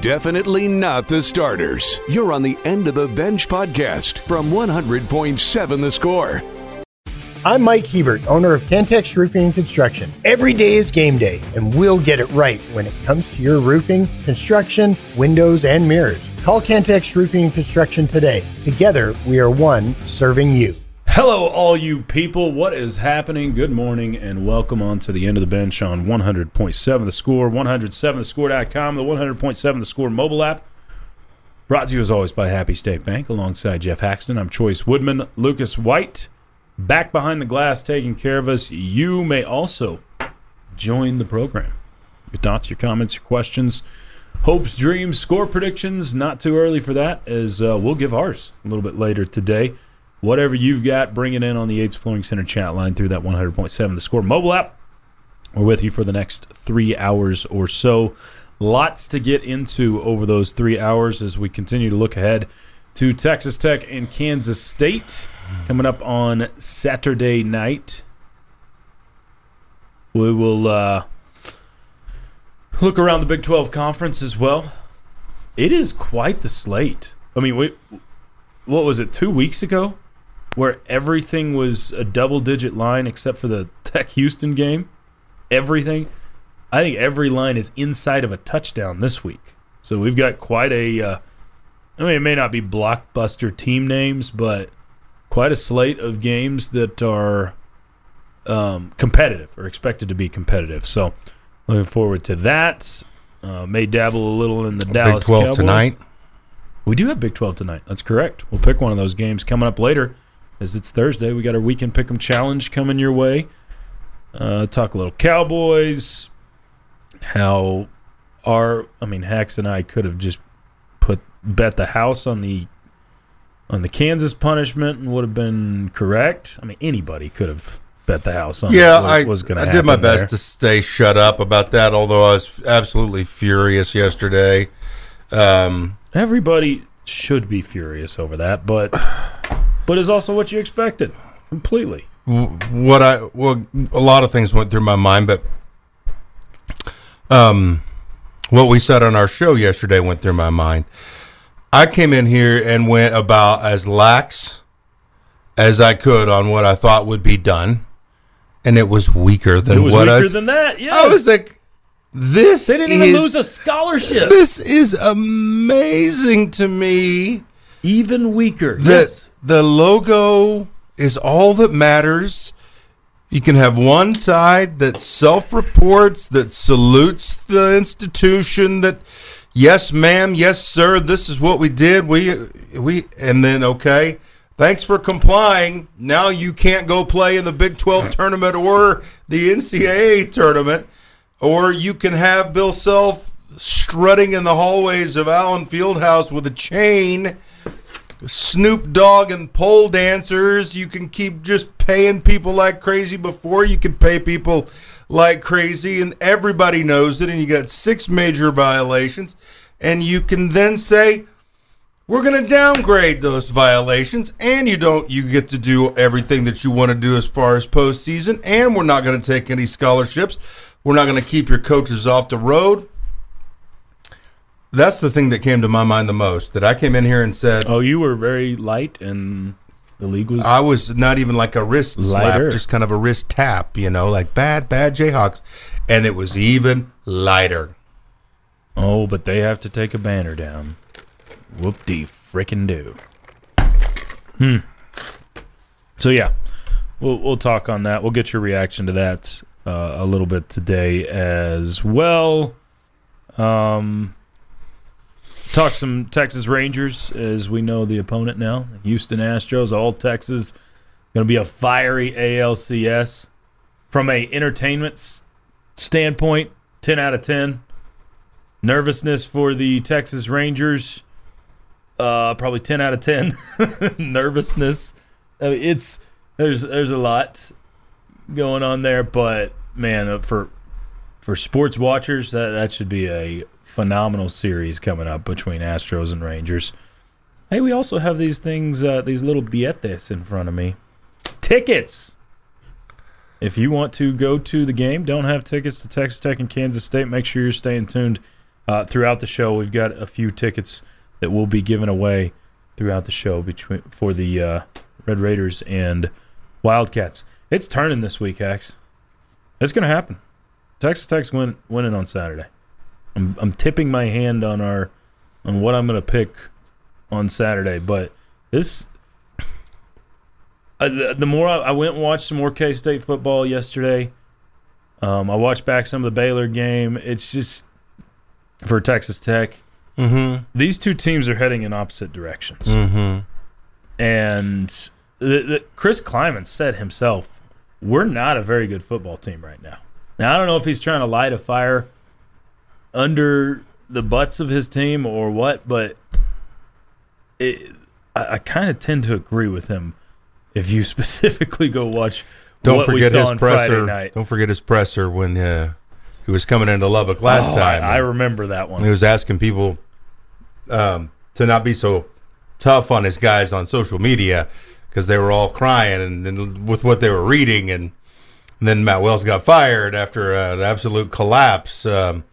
definitely 0.00 0.66
not 0.66 1.08
the 1.08 1.22
starters. 1.22 2.00
You're 2.08 2.32
on 2.32 2.42
the 2.42 2.56
End 2.64 2.88
of 2.88 2.94
the 2.94 3.08
Bench 3.08 3.48
podcast 3.48 4.18
from 4.20 4.50
100.7 4.50 5.80
The 5.80 5.90
Score. 5.90 6.42
I'm 7.44 7.62
Mike 7.62 7.86
Hebert, 7.86 8.26
owner 8.26 8.52
of 8.52 8.62
Cantex 8.62 9.16
Roofing 9.16 9.44
and 9.46 9.54
Construction. 9.54 10.10
Every 10.24 10.52
day 10.52 10.74
is 10.74 10.90
game 10.90 11.16
day, 11.16 11.40
and 11.56 11.74
we'll 11.74 11.98
get 11.98 12.20
it 12.20 12.30
right 12.32 12.60
when 12.74 12.86
it 12.86 12.92
comes 13.04 13.28
to 13.34 13.42
your 13.42 13.60
roofing, 13.60 14.08
construction, 14.24 14.96
windows, 15.16 15.64
and 15.64 15.88
mirrors. 15.88 16.22
Call 16.42 16.60
Cantex 16.60 17.14
Roofing 17.16 17.44
and 17.44 17.54
Construction 17.54 18.06
today. 18.06 18.44
Together, 18.62 19.14
we 19.26 19.38
are 19.38 19.50
one 19.50 19.94
serving 20.06 20.52
you. 20.52 20.74
Hello, 21.14 21.48
all 21.48 21.76
you 21.76 22.02
people. 22.02 22.52
What 22.52 22.72
is 22.72 22.98
happening? 22.98 23.52
Good 23.52 23.72
morning, 23.72 24.14
and 24.14 24.46
welcome 24.46 24.80
on 24.80 25.00
to 25.00 25.10
the 25.10 25.26
end 25.26 25.36
of 25.36 25.40
the 25.40 25.46
bench 25.48 25.82
on 25.82 26.06
100.7 26.06 27.04
The 27.04 27.10
Score, 27.10 27.50
107thescore.com, 27.50 28.94
the 28.94 29.02
100.7 29.02 29.78
The 29.80 29.84
Score 29.84 30.08
mobile 30.08 30.44
app. 30.44 30.64
Brought 31.66 31.88
to 31.88 31.94
you 31.94 32.00
as 32.00 32.12
always 32.12 32.30
by 32.30 32.46
Happy 32.46 32.74
State 32.74 33.04
Bank. 33.04 33.28
Alongside 33.28 33.80
Geoff 33.80 33.98
Haxton, 33.98 34.38
I'm 34.38 34.48
Chois 34.48 34.86
Woodman, 34.86 35.26
Lucas 35.34 35.76
White, 35.76 36.28
back 36.78 37.10
behind 37.10 37.42
the 37.42 37.46
glass 37.46 37.82
taking 37.82 38.14
care 38.14 38.38
of 38.38 38.48
us. 38.48 38.70
You 38.70 39.24
may 39.24 39.42
also 39.42 39.98
join 40.76 41.18
the 41.18 41.24
program. 41.24 41.72
Your 42.30 42.40
thoughts, 42.40 42.70
your 42.70 42.76
comments, 42.76 43.16
your 43.16 43.24
questions, 43.24 43.82
hopes, 44.42 44.78
dreams, 44.78 45.18
score 45.18 45.48
predictions. 45.48 46.14
Not 46.14 46.38
too 46.38 46.56
early 46.56 46.78
for 46.78 46.94
that, 46.94 47.26
as 47.26 47.60
uh, 47.60 47.76
we'll 47.82 47.96
give 47.96 48.14
ours 48.14 48.52
a 48.64 48.68
little 48.68 48.82
bit 48.82 48.96
later 48.96 49.24
today 49.24 49.74
whatever 50.20 50.54
you've 50.54 50.84
got, 50.84 51.14
bring 51.14 51.34
it 51.34 51.42
in 51.42 51.56
on 51.56 51.68
the 51.68 51.76
Yates 51.76 51.96
Flooring 51.96 52.22
Center 52.22 52.44
chat 52.44 52.74
line 52.74 52.94
through 52.94 53.08
that 53.08 53.22
100.7 53.22 53.94
The 53.94 54.00
Score 54.00 54.22
mobile 54.22 54.52
app. 54.52 54.76
We're 55.54 55.64
with 55.64 55.82
you 55.82 55.90
for 55.90 56.04
the 56.04 56.12
next 56.12 56.48
three 56.50 56.96
hours 56.96 57.46
or 57.46 57.66
so. 57.66 58.14
Lots 58.58 59.08
to 59.08 59.18
get 59.18 59.42
into 59.42 60.02
over 60.02 60.26
those 60.26 60.52
three 60.52 60.78
hours 60.78 61.22
as 61.22 61.38
we 61.38 61.48
continue 61.48 61.90
to 61.90 61.96
look 61.96 62.16
ahead 62.16 62.46
to 62.94 63.12
Texas 63.12 63.56
Tech 63.56 63.90
and 63.90 64.10
Kansas 64.10 64.60
State 64.62 65.26
coming 65.66 65.86
up 65.86 66.02
on 66.02 66.48
Saturday 66.60 67.42
night. 67.42 68.02
We 70.12 70.32
will 70.32 70.68
uh, 70.68 71.04
look 72.80 72.98
around 72.98 73.20
the 73.20 73.26
Big 73.26 73.42
12 73.42 73.70
conference 73.70 74.22
as 74.22 74.36
well. 74.36 74.72
It 75.56 75.72
is 75.72 75.92
quite 75.92 76.42
the 76.42 76.48
slate. 76.48 77.12
I 77.34 77.40
mean, 77.40 77.56
we, 77.56 77.74
what 78.66 78.84
was 78.84 78.98
it, 78.98 79.12
two 79.12 79.30
weeks 79.30 79.62
ago? 79.62 79.94
Where 80.54 80.80
everything 80.86 81.54
was 81.54 81.92
a 81.92 82.04
double 82.04 82.40
digit 82.40 82.76
line 82.76 83.06
except 83.06 83.38
for 83.38 83.48
the 83.48 83.68
Tech 83.84 84.10
Houston 84.10 84.54
game. 84.54 84.88
Everything. 85.50 86.08
I 86.72 86.82
think 86.82 86.96
every 86.96 87.28
line 87.28 87.56
is 87.56 87.72
inside 87.76 88.24
of 88.24 88.32
a 88.32 88.36
touchdown 88.36 89.00
this 89.00 89.24
week. 89.24 89.54
So 89.82 89.98
we've 89.98 90.16
got 90.16 90.38
quite 90.38 90.72
a. 90.72 91.02
Uh, 91.02 91.18
I 91.98 92.02
mean, 92.02 92.12
it 92.12 92.20
may 92.20 92.34
not 92.34 92.52
be 92.52 92.62
blockbuster 92.62 93.54
team 93.54 93.86
names, 93.86 94.30
but 94.30 94.70
quite 95.28 95.52
a 95.52 95.56
slate 95.56 95.98
of 95.98 96.20
games 96.20 96.68
that 96.68 97.02
are 97.02 97.54
um, 98.46 98.92
competitive 98.96 99.56
or 99.58 99.66
expected 99.66 100.08
to 100.08 100.14
be 100.14 100.28
competitive. 100.28 100.86
So 100.86 101.14
looking 101.66 101.84
forward 101.84 102.24
to 102.24 102.36
that. 102.36 103.02
Uh, 103.42 103.64
may 103.64 103.86
dabble 103.86 104.34
a 104.34 104.36
little 104.36 104.66
in 104.66 104.76
the 104.76 104.84
Dallas 104.84 105.24
Big 105.24 105.28
12 105.28 105.42
Cowboys. 105.44 105.56
tonight. 105.56 105.98
We 106.84 106.94
do 106.94 107.08
have 107.08 107.18
Big 107.18 107.34
12 107.34 107.56
tonight. 107.56 107.82
That's 107.86 108.02
correct. 108.02 108.50
We'll 108.50 108.60
pick 108.60 108.80
one 108.80 108.92
of 108.92 108.98
those 108.98 109.14
games 109.14 109.44
coming 109.44 109.66
up 109.66 109.78
later 109.78 110.14
as 110.60 110.76
it's 110.76 110.90
Thursday. 110.90 111.32
We 111.32 111.42
got 111.42 111.54
our 111.54 111.60
weekend 111.60 111.94
pick'em 111.94 112.18
challenge 112.18 112.70
coming 112.70 112.98
your 112.98 113.12
way. 113.12 113.48
Uh, 114.34 114.66
talk 114.66 114.94
a 114.94 114.98
little 114.98 115.12
Cowboys. 115.12 116.30
How 117.22 117.88
our 118.44 118.86
I 119.02 119.06
mean 119.06 119.22
Hacks 119.22 119.58
and 119.58 119.66
I 119.68 119.82
could 119.82 120.04
have 120.04 120.16
just 120.18 120.38
put 121.00 121.20
bet 121.42 121.76
the 121.76 121.86
house 121.86 122.26
on 122.26 122.40
the 122.40 122.66
on 123.68 123.82
the 123.82 123.88
Kansas 123.88 124.32
punishment 124.34 124.98
and 125.00 125.12
would 125.12 125.24
have 125.24 125.34
been 125.34 125.90
correct. 125.92 126.58
I 126.62 126.66
mean 126.66 126.76
anybody 126.80 127.28
could 127.28 127.48
have 127.48 127.80
bet 128.06 128.22
the 128.24 128.32
house 128.32 128.62
on 128.62 128.72
Yeah, 128.72 129.00
what 129.00 129.10
I, 129.10 129.24
was 129.24 129.42
going 129.42 129.56
to. 129.64 129.68
I 129.70 129.72
did 129.72 129.84
my 129.84 129.96
best 129.96 130.20
there. 130.22 130.28
to 130.28 130.36
stay 130.38 130.80
shut 130.80 131.16
up 131.16 131.40
about 131.40 131.70
that, 131.72 131.92
although 131.92 132.22
I 132.24 132.32
was 132.32 132.62
absolutely 132.64 133.24
furious 133.24 133.94
yesterday. 133.94 134.68
Um, 135.30 135.98
Everybody 136.14 136.84
should 137.04 137.48
be 137.48 137.62
furious 137.62 138.18
over 138.18 138.36
that, 138.36 138.66
but 138.66 138.90
but 139.90 139.98
is 139.98 140.08
also 140.08 140.32
what 140.32 140.52
you 140.52 140.58
expected 140.60 141.10
completely. 141.48 142.04
what 142.24 143.02
I 143.02 143.28
well, 143.34 143.66
a 143.90 143.98
lot 143.98 144.22
of 144.22 144.30
things 144.30 144.54
went 144.54 144.70
through 144.70 144.82
my 144.82 144.94
mind, 144.94 145.26
but 145.26 145.42
um, 147.28 147.82
what 148.50 148.66
we 148.68 148.78
said 148.78 149.02
on 149.02 149.16
our 149.16 149.26
show 149.26 149.56
yesterday 149.56 149.98
went 149.98 150.20
through 150.20 150.34
my 150.34 150.48
mind. 150.48 150.84
I 151.72 151.86
came 151.86 152.12
in 152.12 152.26
here 152.26 152.62
and 152.64 152.86
went 152.86 153.16
about 153.16 153.64
as 153.64 153.88
lax 153.88 154.60
as 155.58 155.80
I 155.80 155.94
could 155.94 156.28
on 156.28 156.50
what 156.50 156.64
I 156.64 156.76
thought 156.76 157.04
would 157.06 157.24
be 157.24 157.36
done, 157.36 157.84
and 158.64 158.78
it 158.78 158.88
was 158.88 159.12
weaker 159.12 159.60
than 159.60 159.82
was 159.82 159.92
what 159.92 160.02
weaker 160.02 160.10
I. 160.12 160.14
was- 160.18 160.22
weaker 160.26 160.32
than 160.34 160.46
that. 160.46 160.78
Yeah, 160.78 160.94
I 160.94 161.08
was 161.08 161.26
like, 161.26 161.60
this. 162.14 162.68
They 162.68 162.76
didn't 162.76 162.94
even 163.02 163.20
lose 163.20 163.34
a 163.34 163.42
scholarship. 163.42 164.30
This 164.30 164.60
is 164.60 164.94
amazing 164.94 166.52
to 166.52 166.68
me. 166.68 167.42
even 167.82 168.34
weaker. 168.36 168.76
That 168.76 168.88
yes. 168.88 169.29
The 169.42 169.62
logo 169.62 170.68
is 170.96 171.16
all 171.16 171.54
that 171.54 171.72
matters. 171.72 172.52
You 173.30 173.40
can 173.40 173.54
have 173.56 173.78
one 173.78 174.14
side 174.14 174.78
that 174.80 174.98
self-reports, 174.98 176.28
that 176.28 176.52
salutes 176.52 177.36
the 177.36 177.76
institution, 177.76 178.80
that 178.80 179.00
yes, 179.54 179.92
ma'am, 179.92 180.34
yes, 180.34 180.66
sir, 180.66 181.00
this 181.00 181.28
is 181.28 181.40
what 181.40 181.58
we 181.58 181.68
did. 181.68 182.06
We 182.06 182.48
we 182.74 183.04
and 183.18 183.44
then 183.44 183.62
okay, 183.62 184.18
thanks 184.56 184.82
for 184.82 184.98
complying. 184.98 185.88
Now 185.96 186.28
you 186.28 186.52
can't 186.52 186.88
go 186.88 187.04
play 187.04 187.36
in 187.36 187.44
the 187.44 187.52
Big 187.52 187.78
12 187.78 188.10
tournament 188.16 188.56
or 188.56 189.02
the 189.28 189.50
NCAA 189.50 190.32
tournament, 190.32 190.88
or 191.40 191.72
you 191.72 191.94
can 191.94 192.12
have 192.12 192.52
Bill 192.52 192.72
Self 192.72 193.30
strutting 193.56 194.32
in 194.32 194.44
the 194.44 194.54
hallways 194.54 195.16
of 195.16 195.28
Allen 195.28 195.66
Fieldhouse 195.66 196.32
with 196.32 196.46
a 196.46 196.50
chain. 196.50 197.36
Snoop 198.26 198.92
Dogg 198.92 199.30
and 199.30 199.52
pole 199.52 199.88
dancers. 199.88 200.76
You 200.76 200.86
can 200.86 201.08
keep 201.08 201.42
just 201.42 201.76
paying 201.78 202.20
people 202.20 202.52
like 202.52 202.80
crazy 202.80 203.16
before 203.16 203.64
you 203.64 203.78
could 203.78 203.98
pay 203.98 204.18
people 204.18 204.68
like 205.08 205.40
crazy, 205.40 206.00
and 206.02 206.14
everybody 206.20 206.82
knows 206.82 207.20
it. 207.20 207.30
And 207.30 207.40
you 207.40 207.46
got 207.46 207.68
six 207.68 208.08
major 208.08 208.50
violations, 208.50 209.36
and 209.80 210.02
you 210.02 210.20
can 210.20 210.50
then 210.50 210.76
say, 210.76 211.24
"We're 212.06 212.22
going 212.22 212.42
to 212.42 212.48
downgrade 212.48 213.22
those 213.22 213.48
violations," 213.48 214.34
and 214.38 214.68
you 214.68 214.76
don't. 214.76 215.10
You 215.10 215.30
get 215.30 215.48
to 215.48 215.58
do 215.58 215.94
everything 215.96 216.44
that 216.44 216.62
you 216.62 216.70
want 216.70 216.90
to 216.90 216.94
do 216.94 217.16
as 217.16 217.26
far 217.26 217.56
as 217.56 217.66
postseason, 217.66 218.40
and 218.44 218.76
we're 218.76 218.84
not 218.84 219.04
going 219.04 219.20
to 219.20 219.26
take 219.26 219.50
any 219.50 219.66
scholarships. 219.66 220.36
We're 220.84 220.94
not 220.94 221.06
going 221.06 221.22
to 221.22 221.28
keep 221.28 221.48
your 221.48 221.58
coaches 221.58 222.06
off 222.06 222.28
the 222.28 222.38
road. 222.38 222.88
That's 224.72 225.00
the 225.00 225.10
thing 225.10 225.30
that 225.30 225.40
came 225.40 225.62
to 225.62 225.68
my 225.68 225.82
mind 225.84 226.08
the 226.08 226.12
most. 226.12 226.52
That 226.52 226.62
I 226.62 226.74
came 226.74 226.94
in 226.94 227.04
here 227.04 227.22
and 227.22 227.34
said, 227.34 227.64
Oh, 227.66 227.80
you 227.80 227.98
were 227.98 228.14
very 228.14 228.54
light, 228.56 229.00
and 229.00 229.54
the 229.98 230.06
league 230.06 230.30
was. 230.30 230.42
I 230.42 230.60
was 230.60 230.94
not 230.94 231.18
even 231.18 231.36
like 231.36 231.56
a 231.56 231.64
wrist 231.64 231.98
Lighter. 231.98 232.44
slap, 232.44 232.52
just 232.52 232.68
kind 232.68 232.84
of 232.84 232.90
a 232.90 232.96
wrist 232.96 233.28
tap, 233.28 233.76
you 233.76 233.90
know, 233.90 234.08
like 234.08 234.32
bad, 234.34 234.68
bad 234.68 234.94
Jayhawks. 234.94 235.42
And 235.88 236.06
it 236.06 236.14
was 236.14 236.38
even 236.38 236.92
lighter. 237.04 237.74
oh, 238.76 239.06
but 239.08 239.24
they 239.24 239.38
have 239.38 239.60
to 239.60 239.68
take 239.68 239.92
a 239.92 239.98
banner 239.98 240.36
down. 240.36 240.76
Whoop 241.58 241.84
de 241.84 242.04
frickin' 242.04 242.66
do. 242.68 242.94
Hmm. 244.38 244.58
So 245.98 246.10
yeah, 246.10 246.32
we'll 247.00 247.18
we'll 247.18 247.36
talk 247.36 247.68
on 247.68 247.82
that. 247.82 248.02
We'll 248.02 248.12
get 248.12 248.32
your 248.32 248.40
reaction 248.40 248.86
to 248.86 248.92
that 248.92 249.42
uh, 249.66 249.96
a 249.96 250.06
little 250.06 250.26
bit 250.28 250.48
today 250.48 251.06
as 251.08 251.84
well. 251.84 252.54
Um, 253.36 254.14
talk 255.52 255.74
some 255.74 256.06
Texas 256.06 256.46
Rangers 256.46 257.10
as 257.12 257.50
we 257.50 257.62
know 257.62 257.84
the 257.84 257.98
opponent 257.98 258.38
now. 258.38 258.66
Houston 258.82 259.18
Astros, 259.20 259.72
all 259.76 259.92
Texas. 259.92 260.52
Going 261.14 261.26
to 261.26 261.28
be 261.28 261.36
a 261.36 261.44
fiery 261.44 262.12
ALCS 262.12 263.26
from 263.88 264.08
a 264.10 264.28
entertainment 264.32 264.94
s- 264.94 265.24
standpoint. 265.74 266.50
Ten 266.82 266.98
out 266.98 267.14
of 267.14 267.22
ten. 267.22 267.62
Nervousness 268.62 269.26
for 269.26 269.54
the 269.54 269.80
Texas 269.80 270.28
Rangers. 270.28 271.02
Uh, 271.98 272.34
probably 272.34 272.60
ten 272.60 272.80
out 272.80 272.92
of 272.92 273.00
ten. 273.00 273.36
Nervousness. 273.98 274.94
I 275.40 275.50
mean, 275.50 275.62
it's 275.62 276.00
there's 276.36 276.62
there's 276.62 276.90
a 276.90 276.96
lot 276.96 277.50
going 278.32 278.62
on 278.62 278.82
there, 278.82 279.02
but 279.02 279.52
man, 279.74 280.08
uh, 280.08 280.18
for 280.20 280.48
for 281.20 281.34
sports 281.34 281.76
watchers, 281.76 282.30
that 282.30 282.50
that 282.50 282.72
should 282.72 282.88
be 282.88 283.08
a 283.08 283.44
phenomenal 283.70 284.28
series 284.28 284.78
coming 284.78 285.06
up 285.06 285.24
between 285.24 285.60
Astros 285.60 286.12
and 286.12 286.22
Rangers. 286.22 286.72
Hey, 287.48 287.60
we 287.60 287.72
also 287.72 287.98
have 287.98 288.18
these 288.18 288.38
things, 288.38 288.84
uh, 288.84 289.00
these 289.00 289.22
little 289.22 289.42
billetes 289.42 290.10
in 290.10 290.24
front 290.24 290.48
of 290.48 290.54
me. 290.54 290.74
Tickets. 291.40 292.16
If 293.40 293.56
you 293.56 293.70
want 293.70 293.92
to 293.94 294.12
go 294.12 294.38
to 294.38 294.66
the 294.66 294.72
game, 294.72 295.04
don't 295.04 295.24
have 295.24 295.44
tickets 295.44 295.80
to 295.82 295.88
Texas 295.88 296.20
Tech 296.20 296.38
and 296.38 296.50
Kansas 296.50 296.84
State, 296.84 297.08
make 297.08 297.24
sure 297.24 297.42
you're 297.42 297.52
staying 297.52 297.86
tuned 297.86 298.20
uh, 298.68 298.84
throughout 298.84 299.20
the 299.20 299.26
show. 299.26 299.54
We've 299.54 299.72
got 299.72 299.92
a 299.92 300.06
few 300.06 300.30
tickets 300.30 300.82
that 301.20 301.30
will 301.30 301.46
be 301.46 301.62
given 301.62 301.88
away 301.88 302.32
throughout 302.76 303.04
the 303.04 303.12
show 303.12 303.40
between 303.40 303.82
for 303.90 304.12
the 304.12 304.42
uh, 304.42 304.60
Red 305.06 305.18
Raiders 305.20 305.62
and 305.62 306.10
Wildcats. 306.62 307.24
It's 307.50 307.66
turning 307.66 308.00
this 308.00 308.20
week, 308.20 308.40
X. 308.40 308.74
It's 309.60 309.72
going 309.72 309.82
to 309.82 309.88
happen. 309.88 310.18
Texas 310.78 311.06
Tech's 311.06 311.32
win, 311.32 311.56
winning 311.68 311.94
on 311.94 312.06
Saturday. 312.06 312.46
I'm, 313.16 313.36
I'm 313.38 313.52
tipping 313.52 313.90
my 313.90 314.06
hand 314.06 314.44
on 314.44 314.60
our 314.60 314.90
on 315.44 315.60
what 315.60 315.74
I'm 315.74 315.86
going 315.86 316.00
to 316.00 316.06
pick 316.06 316.34
on 317.10 317.28
Saturday, 317.28 317.78
but 317.78 318.12
this 318.50 318.86
uh, 319.38 320.88
the, 320.88 321.14
the 321.18 321.26
more 321.26 321.48
I, 321.48 321.56
I 321.56 321.70
went 321.72 321.94
and 321.94 322.02
watched 322.02 322.26
some 322.28 322.38
more 322.38 322.50
K 322.50 322.72
State 322.72 323.02
football 323.02 323.44
yesterday. 323.44 324.12
Um, 325.02 325.30
I 325.30 325.36
watched 325.36 325.64
back 325.64 325.86
some 325.86 326.04
of 326.04 326.12
the 326.14 326.14
Baylor 326.20 326.46
game. 326.46 326.96
It's 326.98 327.32
just 327.32 327.64
for 328.58 328.80
Texas 328.80 329.18
Tech. 329.18 329.58
Mm-hmm. 329.96 330.44
These 330.54 330.78
two 330.78 330.94
teams 330.94 331.28
are 331.28 331.34
heading 331.34 331.62
in 331.62 331.72
opposite 331.72 332.12
directions, 332.12 332.68
Mm-hmm. 332.68 333.20
and 333.98 334.68
the, 335.18 335.42
the, 335.42 335.64
Chris 335.76 336.00
Klieman 336.00 336.46
said 336.46 336.76
himself, 336.76 337.40
"We're 337.82 338.04
not 338.04 338.36
a 338.36 338.42
very 338.42 338.66
good 338.66 338.82
football 338.82 339.16
team 339.16 339.44
right 339.44 339.62
now." 339.62 339.78
Now 340.18 340.34
I 340.34 340.38
don't 340.38 340.46
know 340.46 340.56
if 340.56 340.64
he's 340.64 340.80
trying 340.80 341.00
to 341.00 341.06
light 341.06 341.32
a 341.32 341.38
fire 341.38 341.88
under 342.94 343.64
the 343.88 344.02
butts 344.02 344.40
of 344.40 344.48
his 344.48 344.68
team 344.68 345.04
or 345.06 345.30
what, 345.30 345.66
but 345.66 345.96
it, 347.38 347.72
I, 348.14 348.34
I 348.34 348.38
kind 348.38 348.70
of 348.70 348.78
tend 348.78 349.04
to 349.04 349.14
agree 349.14 349.48
with 349.48 349.68
him. 349.68 349.94
If 350.54 350.70
you 350.70 350.82
specifically 350.84 351.68
go 351.68 351.86
watch, 351.86 352.24
Don't 352.62 352.84
forget 352.84 353.12
his 353.12 353.28
on 353.30 353.38
presser. 353.38 353.86
night. 353.86 354.14
Don't 354.14 354.24
forget 354.26 354.48
his 354.48 354.60
presser 354.60 355.08
when 355.10 355.36
uh, 355.36 355.74
he 356.26 356.32
was 356.32 356.44
coming 356.44 356.68
into 356.68 356.86
Lubbock 356.88 357.22
last 357.22 357.50
Oh, 357.50 357.54
time. 357.56 357.82
I, 357.82 357.94
I 357.94 357.96
remember 357.98 358.48
that 358.48 358.68
one. 358.68 358.82
he 358.82 358.90
was 358.90 359.02
asking 359.02 359.38
people 359.38 359.78
um, 360.68 361.10
to 361.34 361.46
not 361.46 361.64
be 361.64 361.72
so 361.72 362.06
tough 362.58 362.90
on 362.90 363.04
his 363.04 363.16
guys 363.16 363.52
on 363.52 363.66
social 363.66 363.98
media 363.98 364.46
because 364.88 365.06
they 365.06 365.16
were 365.18 365.32
all 365.32 365.48
crying 365.48 366.00
and, 366.00 366.26
and 366.26 366.68
with 366.68 366.82
what 366.84 367.00
they 367.00 367.08
were 367.08 367.24
reading, 367.24 367.70
and, 367.70 367.92
and 368.58 368.68
then 368.68 368.84
Matt 368.84 369.02
Wells 369.02 369.24
got 369.24 369.44
fired 369.44 369.94
after 369.94 370.34
uh, 370.34 370.54
an 370.54 370.60
absolute 370.60 371.10
collapse. 371.12 371.86
Um, 371.86 372.24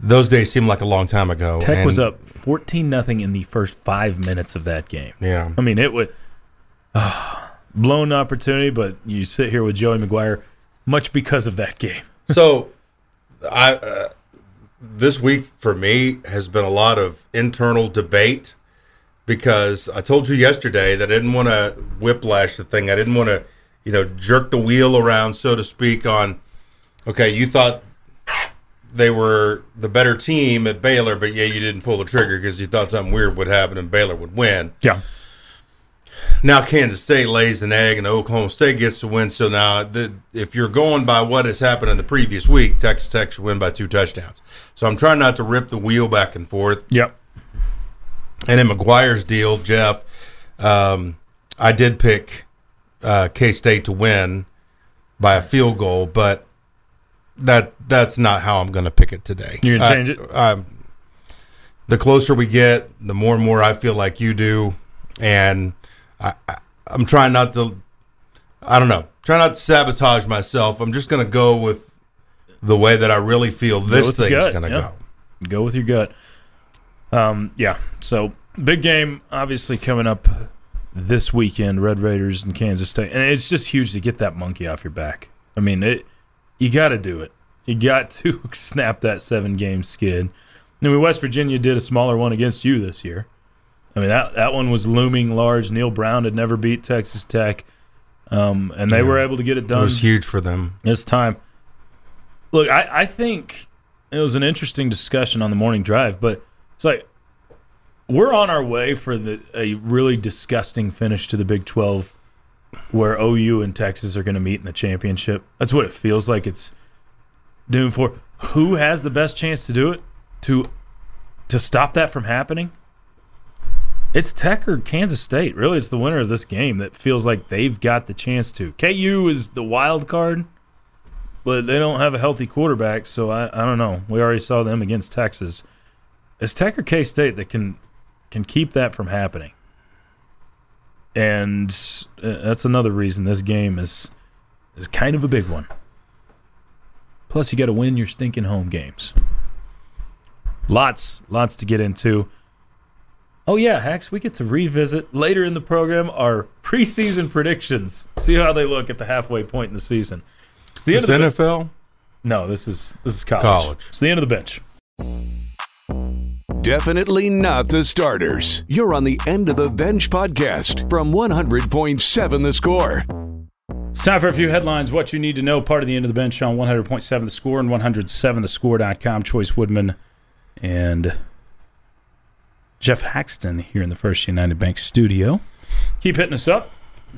those 0.00 0.28
days 0.28 0.50
seem 0.50 0.66
like 0.66 0.80
a 0.80 0.84
long 0.86 1.06
time 1.06 1.30
ago. 1.30 1.58
Tech 1.60 1.86
was 1.86 1.98
up 1.98 2.20
fourteen 2.22 2.90
nothing 2.90 3.20
in 3.20 3.32
the 3.32 3.42
first 3.44 3.78
five 3.78 4.24
minutes 4.24 4.54
of 4.54 4.64
that 4.64 4.88
game. 4.88 5.12
Yeah. 5.20 5.52
I 5.56 5.60
mean, 5.60 5.78
it 5.78 5.92
would 5.92 6.14
blown 7.74 8.12
opportunity, 8.12 8.70
but 8.70 8.96
you 9.04 9.24
sit 9.24 9.50
here 9.50 9.64
with 9.64 9.76
Joey 9.76 9.98
McGuire, 9.98 10.42
much 10.86 11.12
because 11.12 11.46
of 11.46 11.56
that 11.56 11.78
game. 11.78 12.02
So, 12.26 12.70
I 13.52 13.74
uh, 13.74 14.08
this 14.80 15.20
week 15.20 15.44
for 15.58 15.74
me 15.74 16.20
has 16.24 16.48
been 16.48 16.64
a 16.64 16.70
lot 16.70 16.98
of 16.98 17.26
internal 17.34 17.86
debate 17.86 18.54
because 19.26 19.90
I 19.90 20.00
told 20.00 20.28
you 20.28 20.34
yesterday 20.34 20.96
that 20.96 21.10
I 21.10 21.14
didn't 21.14 21.34
want 21.34 21.48
to 21.48 21.82
whiplash 22.00 22.56
the 22.56 22.64
thing. 22.64 22.90
I 22.90 22.94
didn't 22.94 23.14
want 23.14 23.28
to, 23.28 23.44
you 23.84 23.92
know, 23.92 24.04
jerk 24.04 24.50
the 24.50 24.58
wheel 24.58 24.96
around, 24.96 25.34
so 25.34 25.54
to 25.54 25.62
speak. 25.62 26.06
On 26.06 26.40
okay, 27.06 27.28
you 27.28 27.46
thought 27.46 27.82
they 28.94 29.10
were 29.10 29.64
the 29.76 29.88
better 29.88 30.16
team 30.16 30.66
at 30.66 30.80
Baylor, 30.80 31.16
but 31.16 31.34
yeah, 31.34 31.44
you 31.44 31.60
didn't 31.60 31.82
pull 31.82 31.98
the 31.98 32.04
trigger 32.04 32.38
because 32.38 32.60
you 32.60 32.66
thought 32.66 32.88
something 32.88 33.12
weird 33.12 33.36
would 33.36 33.48
happen 33.48 33.76
and 33.76 33.90
Baylor 33.90 34.14
would 34.14 34.36
win 34.36 34.72
Yeah, 34.80 35.00
now 36.42 36.64
Kansas 36.64 37.02
State 37.02 37.28
lays 37.28 37.62
an 37.62 37.72
egg 37.72 37.98
and 37.98 38.06
Oklahoma 38.06 38.50
State 38.50 38.78
gets 38.78 39.00
to 39.00 39.08
win. 39.08 39.30
So 39.30 39.48
now, 39.48 39.82
the, 39.82 40.12
if 40.32 40.54
you're 40.54 40.68
going 40.68 41.04
by 41.04 41.22
what 41.22 41.46
has 41.46 41.58
happened 41.58 41.90
in 41.90 41.96
the 41.96 42.02
previous 42.02 42.48
week, 42.48 42.78
Texas 42.78 43.08
Tech 43.08 43.32
should 43.32 43.44
win 43.44 43.58
by 43.58 43.70
two 43.70 43.88
touchdowns. 43.88 44.42
So 44.74 44.86
I'm 44.86 44.96
trying 44.96 45.18
not 45.18 45.36
to 45.36 45.42
rip 45.42 45.70
the 45.70 45.78
wheel 45.78 46.08
back 46.08 46.36
and 46.36 46.48
forth. 46.48 46.84
yep. 46.90 47.16
And 48.46 48.60
in 48.60 48.68
McGuire's 48.68 49.24
deal, 49.24 49.56
Geoff, 49.56 50.04
um, 50.58 51.16
I 51.58 51.72
did 51.72 51.98
pick 51.98 52.44
uh, 53.02 53.28
K 53.32 53.52
State 53.52 53.84
to 53.86 53.92
win 53.92 54.44
by 55.18 55.36
a 55.36 55.42
field 55.42 55.78
goal, 55.78 56.04
but 56.04 56.46
that 57.36 57.72
that's 57.86 58.18
not 58.18 58.42
how 58.42 58.60
I'm 58.60 58.72
going 58.72 58.84
to 58.84 58.90
pick 58.90 59.12
it 59.12 59.24
today. 59.24 59.60
You're 59.62 59.78
gonna 59.78 59.90
I- 59.90 59.94
change 59.94 60.08
it? 60.10 60.20
I'm- 60.32 60.66
the 61.86 61.98
closer 61.98 62.34
we 62.34 62.46
get, 62.46 62.88
the 63.00 63.14
more 63.14 63.34
and 63.34 63.44
more 63.44 63.62
I 63.62 63.74
feel 63.74 63.94
like 63.94 64.20
you 64.20 64.34
do, 64.34 64.74
and 65.20 65.74
I, 66.20 66.32
I, 66.48 66.56
I'm 66.86 67.04
trying 67.04 67.32
not 67.32 67.52
to. 67.54 67.80
I 68.62 68.78
don't 68.78 68.88
know. 68.88 69.06
Try 69.22 69.38
not 69.38 69.48
to 69.48 69.54
sabotage 69.54 70.26
myself. 70.26 70.80
I'm 70.80 70.92
just 70.92 71.08
going 71.10 71.24
to 71.24 71.30
go 71.30 71.56
with 71.56 71.90
the 72.62 72.76
way 72.76 72.96
that 72.96 73.10
I 73.10 73.16
really 73.16 73.50
feel 73.50 73.80
this 73.80 74.16
thing's 74.16 74.30
gut, 74.30 74.52
going 74.52 74.62
to 74.62 74.70
yeah. 74.70 74.80
go. 74.80 74.92
Go 75.48 75.62
with 75.62 75.74
your 75.74 75.84
gut. 75.84 76.12
Um, 77.12 77.52
yeah. 77.56 77.78
So 78.00 78.32
big 78.62 78.80
game, 78.80 79.20
obviously 79.30 79.76
coming 79.76 80.06
up 80.06 80.26
this 80.94 81.34
weekend. 81.34 81.82
Red 81.82 81.98
Raiders 81.98 82.44
and 82.44 82.54
Kansas 82.54 82.88
State, 82.88 83.12
and 83.12 83.22
it's 83.22 83.48
just 83.48 83.68
huge 83.68 83.92
to 83.92 84.00
get 84.00 84.18
that 84.18 84.34
monkey 84.36 84.66
off 84.66 84.84
your 84.84 84.90
back. 84.90 85.28
I 85.56 85.60
mean, 85.60 85.82
it. 85.82 86.06
You 86.58 86.70
got 86.70 86.88
to 86.90 86.98
do 86.98 87.20
it. 87.20 87.32
You 87.66 87.74
got 87.74 88.10
to 88.10 88.40
snap 88.52 89.00
that 89.00 89.22
seven 89.22 89.56
game 89.56 89.82
skid. 89.82 90.30
I 90.82 90.88
mean, 90.88 91.00
West 91.00 91.20
Virginia 91.20 91.58
did 91.58 91.76
a 91.76 91.80
smaller 91.80 92.16
one 92.16 92.32
against 92.32 92.64
you 92.64 92.84
this 92.84 93.04
year. 93.04 93.26
I 93.96 94.00
mean, 94.00 94.08
that 94.08 94.34
that 94.34 94.52
one 94.52 94.70
was 94.70 94.86
looming 94.86 95.34
large. 95.34 95.70
Neal 95.70 95.90
Brown 95.90 96.24
had 96.24 96.34
never 96.34 96.56
beat 96.56 96.82
Texas 96.82 97.24
Tech, 97.24 97.64
um, 98.30 98.72
and 98.76 98.90
they 98.90 99.02
were 99.02 99.18
able 99.18 99.36
to 99.36 99.42
get 99.42 99.56
it 99.56 99.66
done. 99.66 99.80
It 99.80 99.84
was 99.84 100.00
huge 100.00 100.24
for 100.24 100.40
them. 100.40 100.78
this 100.82 101.04
time. 101.04 101.36
Look, 102.52 102.68
I, 102.68 102.88
I 102.90 103.06
think 103.06 103.68
it 104.10 104.18
was 104.18 104.34
an 104.34 104.42
interesting 104.42 104.88
discussion 104.88 105.42
on 105.42 105.50
the 105.50 105.56
morning 105.56 105.82
drive, 105.82 106.20
but 106.20 106.42
it's 106.74 106.84
like 106.84 107.08
we're 108.08 108.32
on 108.32 108.50
our 108.50 108.62
way 108.62 108.94
for 108.94 109.16
the 109.16 109.40
a 109.54 109.74
really 109.74 110.16
disgusting 110.16 110.90
finish 110.90 111.28
to 111.28 111.36
the 111.36 111.44
Big 111.44 111.64
Twelve, 111.64 112.14
where 112.90 113.16
OU 113.18 113.62
and 113.62 113.74
Texas 113.74 114.16
are 114.16 114.22
going 114.22 114.34
to 114.34 114.40
meet 114.40 114.60
in 114.60 114.66
the 114.66 114.72
championship. 114.72 115.44
That's 115.58 115.72
what 115.72 115.84
it 115.84 115.92
feels 115.92 116.28
like. 116.28 116.46
It's 116.46 116.72
doomed 117.68 117.94
for. 117.94 118.18
Who 118.38 118.74
has 118.74 119.02
the 119.02 119.10
best 119.10 119.36
chance 119.36 119.66
to 119.66 119.72
do 119.72 119.92
it 119.92 120.02
to 120.42 120.64
to 121.48 121.58
stop 121.58 121.94
that 121.94 122.10
from 122.10 122.24
happening? 122.24 122.72
It's 124.12 124.32
Tech 124.32 124.68
or 124.68 124.78
Kansas 124.78 125.20
State. 125.20 125.56
Really, 125.56 125.78
it's 125.78 125.88
the 125.88 125.98
winner 125.98 126.20
of 126.20 126.28
this 126.28 126.44
game 126.44 126.78
that 126.78 126.94
feels 126.94 127.26
like 127.26 127.48
they've 127.48 127.80
got 127.80 128.06
the 128.06 128.14
chance 128.14 128.52
to. 128.52 128.72
KU 128.72 129.28
is 129.28 129.50
the 129.50 129.64
wild 129.64 130.06
card, 130.06 130.44
but 131.42 131.66
they 131.66 131.80
don't 131.80 131.98
have 131.98 132.14
a 132.14 132.18
healthy 132.18 132.46
quarterback, 132.46 133.06
so 133.06 133.30
I, 133.30 133.46
I 133.52 133.64
don't 133.64 133.78
know. 133.78 134.02
We 134.08 134.20
already 134.20 134.38
saw 134.38 134.62
them 134.62 134.82
against 134.82 135.10
Texas. 135.10 135.64
It's 136.40 136.54
Tech 136.54 136.78
or 136.78 136.82
K 136.82 137.02
State 137.02 137.34
that 137.36 137.48
can 137.48 137.76
can 138.30 138.44
keep 138.44 138.72
that 138.72 138.94
from 138.94 139.08
happening, 139.08 139.52
and 141.16 141.70
uh, 142.22 142.38
that's 142.42 142.64
another 142.64 142.92
reason 142.92 143.24
this 143.24 143.42
game 143.42 143.80
is 143.80 144.10
is 144.76 144.86
kind 144.86 145.16
of 145.16 145.24
a 145.24 145.28
big 145.28 145.48
one. 145.48 145.66
Plus, 147.34 147.50
you 147.50 147.58
got 147.58 147.66
to 147.66 147.72
win 147.72 147.96
your 147.96 148.06
stinking 148.06 148.44
home 148.44 148.68
games. 148.68 149.12
Lots, 150.68 151.24
lots 151.28 151.56
to 151.56 151.64
get 151.66 151.80
into. 151.80 152.28
Oh 153.48 153.56
yeah, 153.56 153.80
Hex, 153.80 154.12
we 154.12 154.20
get 154.20 154.34
to 154.34 154.44
revisit 154.44 155.12
later 155.12 155.42
in 155.42 155.52
the 155.52 155.60
program 155.60 156.10
our 156.10 156.46
preseason 156.62 157.28
predictions. 157.28 158.08
See 158.18 158.34
how 158.34 158.52
they 158.52 158.64
look 158.64 158.88
at 158.88 158.98
the 158.98 159.04
halfway 159.06 159.42
point 159.42 159.70
in 159.70 159.74
the 159.74 159.80
season. 159.80 160.22
It's 160.76 160.84
the 160.84 160.94
Is 160.94 161.10
end 161.10 161.24
of 161.24 161.36
the 161.36 161.42
NFL? 161.42 161.70
no, 162.22 162.46
this 162.46 162.68
is 162.68 162.96
this 163.02 163.16
is 163.16 163.24
college. 163.24 163.42
College. 163.42 163.84
It's 163.88 163.98
the 163.98 164.10
end 164.10 164.20
of 164.22 164.28
the 164.28 164.32
bench. 164.32 164.60
Definitely 166.62 167.30
not 167.30 167.66
the 167.66 167.84
starters. 167.84 168.62
You're 168.68 168.94
on 168.94 169.02
the 169.02 169.20
End 169.26 169.48
of 169.48 169.56
the 169.56 169.68
Bench 169.70 170.08
podcast 170.08 170.88
from 170.88 171.10
100.7 171.12 172.42
The 172.44 172.52
Score. 172.52 173.04
It's 173.94 174.04
time 174.04 174.18
for 174.18 174.26
a 174.26 174.32
few 174.32 174.48
headlines. 174.48 174.90
What 174.90 175.12
you 175.12 175.20
need 175.20 175.36
to 175.36 175.42
know. 175.42 175.60
Part 175.60 175.84
of 175.84 175.86
the 175.86 175.94
end 175.94 176.04
of 176.04 176.08
the 176.08 176.14
bench 176.14 176.42
on 176.42 176.56
100.7 176.56 177.24
The 177.24 177.30
Score 177.30 177.60
and 177.60 177.70
107thescore.com. 177.70 179.22
Chois 179.22 179.56
Woodman 179.56 179.94
and 180.60 181.16
Geoff 182.80 183.02
Haxton 183.02 183.60
here 183.60 183.84
in 183.84 183.90
the 183.90 183.94
First 183.94 184.26
United 184.26 184.58
Bank 184.58 184.78
studio. 184.78 185.40
Keep 186.00 186.16
hitting 186.16 186.34
us 186.34 186.48
up. 186.48 186.72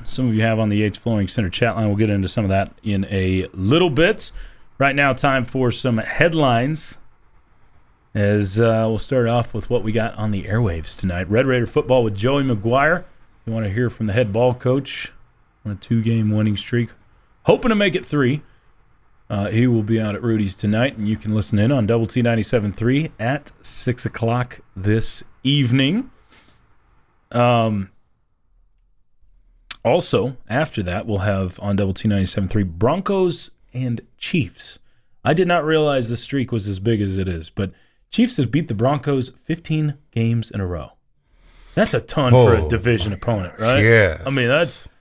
Some 0.05 0.27
of 0.27 0.35
you 0.35 0.43
have 0.43 0.59
on 0.59 0.69
the 0.69 0.77
Yates 0.77 0.99
Flooring 0.99 1.27
Center 1.27 1.49
chat 1.49 1.75
line. 1.75 1.87
We'll 1.87 1.95
get 1.95 2.11
into 2.11 2.29
some 2.29 2.45
of 2.45 2.51
that 2.51 2.71
in 2.83 3.07
a 3.09 3.47
little 3.53 3.89
bit. 3.89 4.31
Right 4.77 4.95
now, 4.95 5.13
time 5.13 5.45
for 5.45 5.71
some 5.71 5.97
headlines. 5.97 6.99
As 8.13 8.59
uh, 8.59 8.85
we'll 8.87 8.99
start 8.99 9.27
off 9.27 9.55
with 9.55 9.71
what 9.71 9.81
we 9.81 9.91
got 9.91 10.13
on 10.13 10.29
the 10.29 10.43
airwaves 10.43 10.97
tonight. 10.97 11.27
Red 11.27 11.47
Raider 11.47 11.65
football 11.65 12.03
with 12.03 12.13
Joey 12.13 12.43
McGuire. 12.43 13.03
You 13.47 13.53
want 13.53 13.65
to 13.65 13.71
hear 13.71 13.89
from 13.89 14.05
the 14.05 14.13
head 14.13 14.31
ball 14.31 14.53
coach 14.53 15.11
on 15.67 15.73
a 15.73 15.79
two 15.79 16.01
game 16.01 16.31
winning 16.31 16.57
streak. 16.57 16.89
Hoping 17.43 17.69
to 17.69 17.75
make 17.75 17.95
it 17.95 18.05
three. 18.05 18.41
Uh, 19.29 19.49
he 19.49 19.67
will 19.67 19.83
be 19.83 19.99
out 19.99 20.15
at 20.15 20.23
Rudy's 20.23 20.55
tonight, 20.55 20.97
and 20.97 21.07
you 21.07 21.17
can 21.17 21.35
listen 21.35 21.59
in 21.59 21.71
on 21.71 21.85
Double 21.85 22.05
T 22.05 22.23
97.3 22.23 23.11
at 23.19 23.51
6 23.61 24.05
o'clock 24.05 24.61
this 24.75 25.21
evening. 25.43 26.09
Um, 27.33 27.91
also, 29.83 30.37
after 30.49 30.81
that, 30.83 31.05
we'll 31.05 31.19
have 31.19 31.59
on 31.61 31.75
Double 31.75 31.93
T 31.93 32.07
97.3 32.07 32.65
Broncos 32.77 33.51
and 33.73 34.01
Chiefs. 34.17 34.79
I 35.25 35.33
did 35.33 35.47
not 35.47 35.65
realize 35.65 36.07
the 36.07 36.15
streak 36.17 36.53
was 36.53 36.67
as 36.69 36.79
big 36.79 37.01
as 37.01 37.17
it 37.17 37.27
is, 37.27 37.49
but 37.49 37.71
Chiefs 38.09 38.37
has 38.37 38.45
beat 38.45 38.69
the 38.69 38.73
Broncos 38.73 39.31
15 39.43 39.97
games 40.11 40.49
in 40.51 40.61
a 40.61 40.65
row. 40.65 40.91
That's 41.75 41.93
a 41.93 41.99
ton 41.99 42.31
for 42.31 42.55
a 42.55 42.63
Oh, 42.63 42.69
division 42.69 43.11
opponent, 43.11 43.59
right? 43.59 43.83
Yeah. 43.83 44.21
I 44.25 44.29
mean, 44.29 44.47
that's 44.47 44.83
that, 44.83 44.91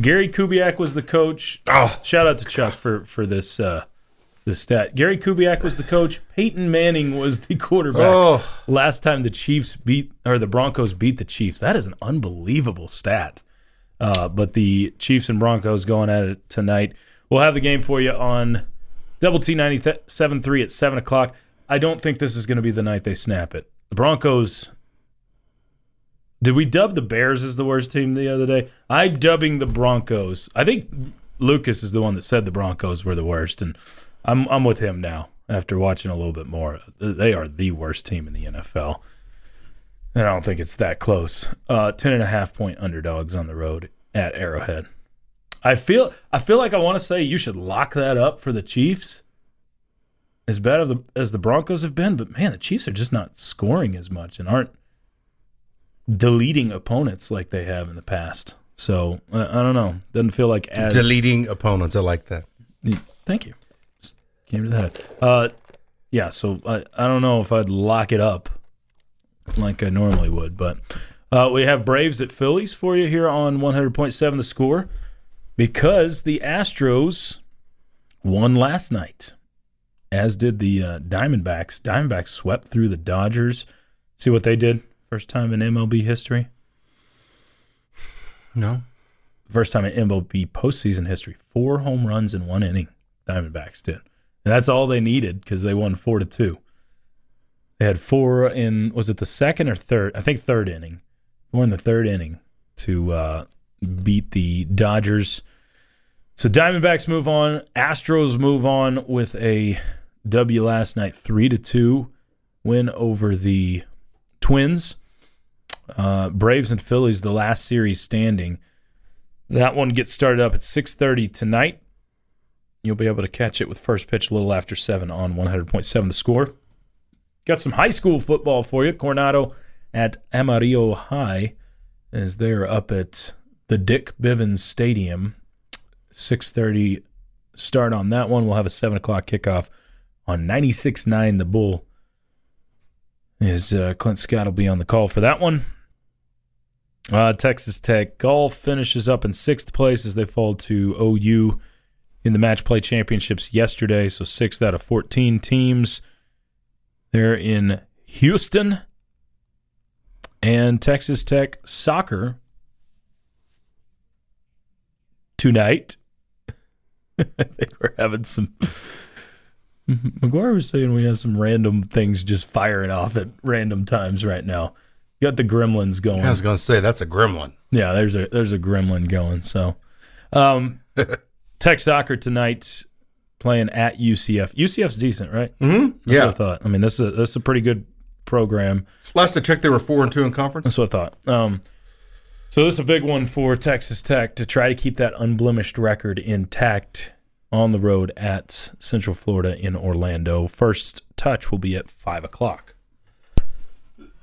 Gary 0.00 0.28
Kubiak 0.28 0.78
was 0.78 0.94
the 0.94 1.02
coach. 1.02 1.62
Oh. 1.68 1.98
Shout 2.02 2.26
out 2.26 2.38
to 2.38 2.44
Chuck 2.44 2.74
for 2.74 3.04
for 3.04 3.26
this 3.26 3.58
uh, 3.58 3.84
this 4.44 4.60
stat. 4.60 4.94
Gary 4.94 5.18
Kubiak 5.18 5.62
was 5.62 5.76
the 5.76 5.82
coach. 5.82 6.20
Peyton 6.34 6.70
Manning 6.70 7.18
was 7.18 7.40
the 7.40 7.56
quarterback. 7.56 8.02
Oh. 8.02 8.60
Last 8.66 9.02
time 9.02 9.22
the 9.22 9.30
Chiefs 9.30 9.76
beat 9.76 10.12
or 10.24 10.38
the 10.38 10.46
Broncos 10.46 10.94
beat 10.94 11.18
the 11.18 11.24
Chiefs. 11.24 11.60
That 11.60 11.76
is 11.76 11.86
an 11.86 11.94
unbelievable 12.00 12.88
stat. 12.88 13.42
Uh, 14.00 14.28
but 14.28 14.52
the 14.52 14.94
Chiefs 14.98 15.28
and 15.28 15.38
Broncos 15.38 15.84
going 15.84 16.08
at 16.08 16.24
it 16.24 16.48
tonight. 16.48 16.94
We'll 17.30 17.42
have 17.42 17.54
the 17.54 17.60
game 17.60 17.80
for 17.80 18.00
you 18.00 18.12
on 18.12 18.66
Double 19.20 19.40
T 19.40 19.54
97.3 19.54 20.62
at 20.62 20.72
7 20.72 20.98
o'clock. 20.98 21.34
I 21.68 21.78
don't 21.78 22.00
think 22.00 22.18
this 22.18 22.36
is 22.36 22.46
going 22.46 22.56
to 22.56 22.62
be 22.62 22.70
the 22.70 22.82
night 22.82 23.04
they 23.04 23.14
snap 23.14 23.54
it. 23.54 23.70
The 23.90 23.96
Broncos. 23.96 24.70
Did 26.42 26.54
we 26.54 26.64
dub 26.64 26.94
the 26.94 27.02
Bears 27.02 27.42
as 27.42 27.56
the 27.56 27.64
worst 27.64 27.90
team 27.90 28.14
the 28.14 28.32
other 28.32 28.46
day? 28.46 28.70
I'm 28.88 29.18
dubbing 29.18 29.58
the 29.58 29.66
Broncos. 29.66 30.48
I 30.54 30.64
think 30.64 30.88
Lucas 31.38 31.82
is 31.82 31.92
the 31.92 32.02
one 32.02 32.14
that 32.14 32.22
said 32.22 32.44
the 32.44 32.52
Broncos 32.52 33.04
were 33.04 33.14
the 33.14 33.24
worst, 33.24 33.60
and 33.60 33.76
I'm 34.24 34.46
I'm 34.48 34.64
with 34.64 34.78
him 34.78 35.00
now 35.00 35.30
after 35.48 35.78
watching 35.78 36.10
a 36.10 36.16
little 36.16 36.32
bit 36.32 36.46
more. 36.46 36.80
They 36.98 37.32
are 37.32 37.48
the 37.48 37.72
worst 37.72 38.06
team 38.06 38.26
in 38.26 38.32
the 38.32 38.44
NFL. 38.44 39.00
And 40.14 40.26
I 40.26 40.32
don't 40.32 40.44
think 40.44 40.60
it's 40.60 40.76
that 40.76 40.98
close. 40.98 41.48
Uh, 41.68 41.92
ten 41.92 42.12
and 42.12 42.22
a 42.22 42.26
half 42.26 42.54
point 42.54 42.78
underdogs 42.80 43.34
on 43.34 43.46
the 43.46 43.56
road 43.56 43.90
at 44.14 44.34
Arrowhead. 44.34 44.86
I 45.62 45.74
feel 45.74 46.12
I 46.32 46.38
feel 46.38 46.58
like 46.58 46.72
I 46.72 46.78
want 46.78 46.98
to 46.98 47.04
say 47.04 47.20
you 47.20 47.38
should 47.38 47.56
lock 47.56 47.94
that 47.94 48.16
up 48.16 48.40
for 48.40 48.52
the 48.52 48.62
Chiefs. 48.62 49.22
As 50.46 50.60
bad 50.60 50.80
as 50.80 50.88
the, 50.88 51.04
as 51.14 51.32
the 51.32 51.38
Broncos 51.38 51.82
have 51.82 51.94
been, 51.94 52.16
but 52.16 52.30
man, 52.30 52.52
the 52.52 52.58
Chiefs 52.58 52.88
are 52.88 52.92
just 52.92 53.12
not 53.12 53.36
scoring 53.36 53.94
as 53.94 54.10
much 54.10 54.38
and 54.38 54.48
aren't 54.48 54.70
deleting 56.08 56.72
opponents 56.72 57.30
like 57.30 57.50
they 57.50 57.64
have 57.64 57.88
in 57.88 57.96
the 57.96 58.02
past. 58.02 58.54
So 58.76 59.20
uh, 59.32 59.48
I 59.50 59.54
don't 59.62 59.74
know. 59.74 59.96
Doesn't 60.12 60.30
feel 60.30 60.48
like 60.48 60.68
as 60.68 60.94
Deleting 60.94 61.48
opponents. 61.48 61.96
I 61.96 62.00
like 62.00 62.26
that. 62.26 62.44
Thank 63.26 63.46
you. 63.46 63.54
Just 64.00 64.16
came 64.46 64.64
to 64.64 64.70
that. 64.70 65.04
Uh, 65.20 65.48
yeah. 66.10 66.30
So 66.30 66.60
I, 66.66 66.84
I 66.96 67.06
don't 67.06 67.22
know 67.22 67.40
if 67.40 67.52
I'd 67.52 67.68
lock 67.68 68.12
it 68.12 68.20
up 68.20 68.48
like 69.56 69.82
I 69.82 69.88
normally 69.88 70.28
would, 70.30 70.56
but 70.56 70.78
uh, 71.32 71.50
we 71.52 71.62
have 71.62 71.84
Braves 71.84 72.20
at 72.20 72.30
Phillies 72.30 72.72
for 72.72 72.96
you 72.96 73.06
here 73.06 73.28
on 73.28 73.58
100.7 73.58 74.36
The 74.36 74.42
Score 74.42 74.88
because 75.56 76.22
the 76.22 76.40
Astros 76.42 77.38
won 78.22 78.54
last 78.54 78.92
night, 78.92 79.32
as 80.12 80.36
did 80.36 80.58
the 80.58 80.82
uh, 80.82 80.98
Diamondbacks. 81.00 81.80
Diamondbacks 81.80 82.28
swept 82.28 82.68
through 82.68 82.88
the 82.88 82.96
Dodgers. 82.96 83.66
See 84.18 84.30
what 84.30 84.44
they 84.44 84.56
did? 84.56 84.82
First 85.08 85.28
time 85.28 85.52
in 85.52 85.60
MLB 85.60 86.02
history. 86.02 86.48
No. 88.54 88.82
First 89.48 89.72
time 89.72 89.84
in 89.84 90.08
MLB 90.08 90.50
postseason 90.50 91.06
history. 91.06 91.36
Four 91.38 91.80
home 91.80 92.06
runs 92.06 92.34
in 92.34 92.46
one 92.46 92.64
inning. 92.64 92.88
Diamondbacks 93.28 93.82
did. 93.82 93.96
And 93.96 94.52
that's 94.52 94.68
all 94.68 94.86
they 94.86 95.00
needed 95.00 95.40
because 95.40 95.62
they 95.62 95.74
won 95.74 95.94
four 95.94 96.18
to 96.18 96.24
two. 96.24 96.58
They 97.78 97.84
had 97.84 98.00
four 98.00 98.48
in 98.48 98.90
was 98.94 99.08
it 99.08 99.18
the 99.18 99.26
second 99.26 99.68
or 99.68 99.76
third? 99.76 100.16
I 100.16 100.20
think 100.22 100.40
third 100.40 100.68
inning. 100.68 101.02
Four 101.52 101.62
in 101.62 101.70
the 101.70 101.78
third 101.78 102.08
inning 102.08 102.40
to 102.78 103.12
uh, 103.12 103.44
beat 104.02 104.32
the 104.32 104.64
Dodgers. 104.64 105.42
So 106.34 106.48
Diamondbacks 106.48 107.06
move 107.06 107.28
on. 107.28 107.62
Astros 107.76 108.38
move 108.40 108.66
on 108.66 109.04
with 109.06 109.36
a 109.36 109.78
W 110.28 110.64
last 110.64 110.96
night, 110.96 111.14
three 111.14 111.48
to 111.48 111.58
two 111.58 112.10
win 112.64 112.90
over 112.90 113.36
the 113.36 113.82
Twins. 114.48 114.96
Uh, 115.94 116.30
Braves 116.30 116.72
and 116.72 116.80
Phillies, 116.80 117.20
the 117.20 117.30
last 117.30 117.66
series 117.66 118.00
standing. 118.00 118.56
That 119.50 119.74
one 119.74 119.90
gets 119.90 120.10
started 120.10 120.40
up 120.40 120.54
at 120.54 120.62
6:30 120.62 121.28
tonight. 121.28 121.82
You'll 122.82 122.96
be 122.96 123.08
able 123.08 123.20
to 123.20 123.28
catch 123.28 123.60
it 123.60 123.68
with 123.68 123.78
first 123.78 124.06
pitch 124.06 124.30
a 124.30 124.34
little 124.34 124.54
after 124.54 124.74
7 124.74 125.10
on 125.10 125.34
100.7 125.34 126.08
the 126.08 126.14
score. 126.14 126.54
Got 127.44 127.60
some 127.60 127.72
high 127.72 127.90
school 127.90 128.20
football 128.20 128.62
for 128.62 128.86
you. 128.86 128.94
Coronado 128.94 129.52
at 129.92 130.16
Amarillo 130.32 130.94
High 130.94 131.54
as 132.10 132.38
they're 132.38 132.66
up 132.66 132.90
at 132.90 133.34
the 133.66 133.76
Dick 133.76 134.14
Bivins 134.18 134.60
Stadium. 134.60 135.34
6:30 136.10 137.02
start 137.54 137.92
on 137.92 138.08
that 138.08 138.30
one. 138.30 138.46
We'll 138.46 138.56
have 138.56 138.64
a 138.64 138.70
7 138.70 138.96
o'clock 138.96 139.26
kickoff 139.26 139.68
on 140.26 140.46
96.9 140.46 141.36
The 141.36 141.44
Bull. 141.44 141.84
Is 143.40 143.72
uh, 143.72 143.94
Clint 143.98 144.18
Scott 144.18 144.46
will 144.46 144.52
be 144.52 144.66
on 144.66 144.78
the 144.78 144.84
call 144.84 145.06
for 145.08 145.20
that 145.20 145.40
one. 145.40 145.64
Uh, 147.10 147.32
Texas 147.32 147.80
Tech 147.80 148.18
golf 148.18 148.54
finishes 148.54 149.08
up 149.08 149.24
in 149.24 149.32
sixth 149.32 149.72
place 149.72 150.04
as 150.04 150.14
they 150.14 150.24
fall 150.24 150.54
to 150.54 150.96
OU 151.00 151.60
in 152.24 152.32
the 152.32 152.38
match 152.38 152.64
play 152.64 152.80
championships 152.80 153.54
yesterday. 153.54 154.08
So 154.08 154.24
six 154.24 154.60
out 154.60 154.74
of 154.74 154.82
14 154.82 155.38
teams. 155.38 156.02
They're 157.12 157.34
in 157.34 157.80
Houston. 158.06 158.80
And 160.42 160.80
Texas 160.80 161.24
Tech 161.24 161.58
soccer 161.66 162.38
tonight. 165.36 165.96
I 167.18 167.44
think 167.44 167.72
we're 167.80 167.94
having 167.98 168.24
some. 168.24 168.54
McGuire 169.88 170.54
was 170.54 170.68
saying 170.68 170.92
we 170.92 171.04
have 171.04 171.18
some 171.18 171.38
random 171.40 171.82
things 171.82 172.22
just 172.22 172.46
firing 172.46 172.90
off 172.90 173.16
at 173.16 173.28
random 173.42 173.84
times 173.86 174.24
right 174.24 174.44
now. 174.44 174.74
Got 175.22 175.36
the 175.36 175.44
gremlins 175.44 176.00
going. 176.02 176.24
I 176.24 176.28
was 176.28 176.40
going 176.42 176.56
to 176.56 176.62
say 176.62 176.80
that's 176.80 177.00
a 177.00 177.06
gremlin. 177.06 177.54
Yeah, 177.70 177.92
there's 177.92 178.14
a 178.14 178.28
there's 178.30 178.52
a 178.52 178.58
gremlin 178.58 179.08
going. 179.08 179.42
So, 179.42 179.76
um, 180.32 180.80
Tech 181.58 181.78
soccer 181.80 182.16
tonight 182.16 182.84
playing 183.40 183.70
at 183.70 183.98
UCF. 183.98 184.54
UCF's 184.54 184.96
decent, 184.98 185.32
right? 185.32 185.58
Mm-hmm. 185.58 185.98
That's 186.06 186.18
Yeah. 186.18 186.26
what 186.26 186.34
I 186.34 186.38
thought. 186.38 186.62
I 186.64 186.68
mean, 186.68 186.80
this 186.82 186.94
is 187.00 187.08
a, 187.08 187.10
this 187.10 187.30
is 187.30 187.36
a 187.36 187.40
pretty 187.40 187.60
good 187.60 187.84
program. 188.26 188.86
Last 189.14 189.36
I 189.36 189.40
checked, 189.40 189.62
they 189.62 189.68
were 189.70 189.78
four 189.78 190.02
and 190.02 190.12
two 190.12 190.22
in 190.24 190.32
conference. 190.32 190.64
That's 190.64 190.78
what 190.78 190.94
I 190.94 190.98
thought. 191.08 191.16
Um, 191.26 191.60
so 192.50 192.64
this 192.64 192.74
is 192.74 192.80
a 192.80 192.84
big 192.84 193.02
one 193.02 193.26
for 193.26 193.56
Texas 193.56 194.02
Tech 194.02 194.36
to 194.36 194.46
try 194.46 194.68
to 194.68 194.74
keep 194.74 194.96
that 194.98 195.14
unblemished 195.18 195.78
record 195.78 196.18
intact 196.18 197.12
on 197.50 197.72
the 197.72 197.78
road 197.78 198.12
at 198.16 198.70
Central 198.78 199.14
Florida 199.14 199.58
in 199.58 199.74
Orlando. 199.74 200.46
First 200.48 201.02
touch 201.16 201.50
will 201.50 201.58
be 201.58 201.76
at 201.76 201.88
five 201.88 202.24
o'clock. 202.24 202.74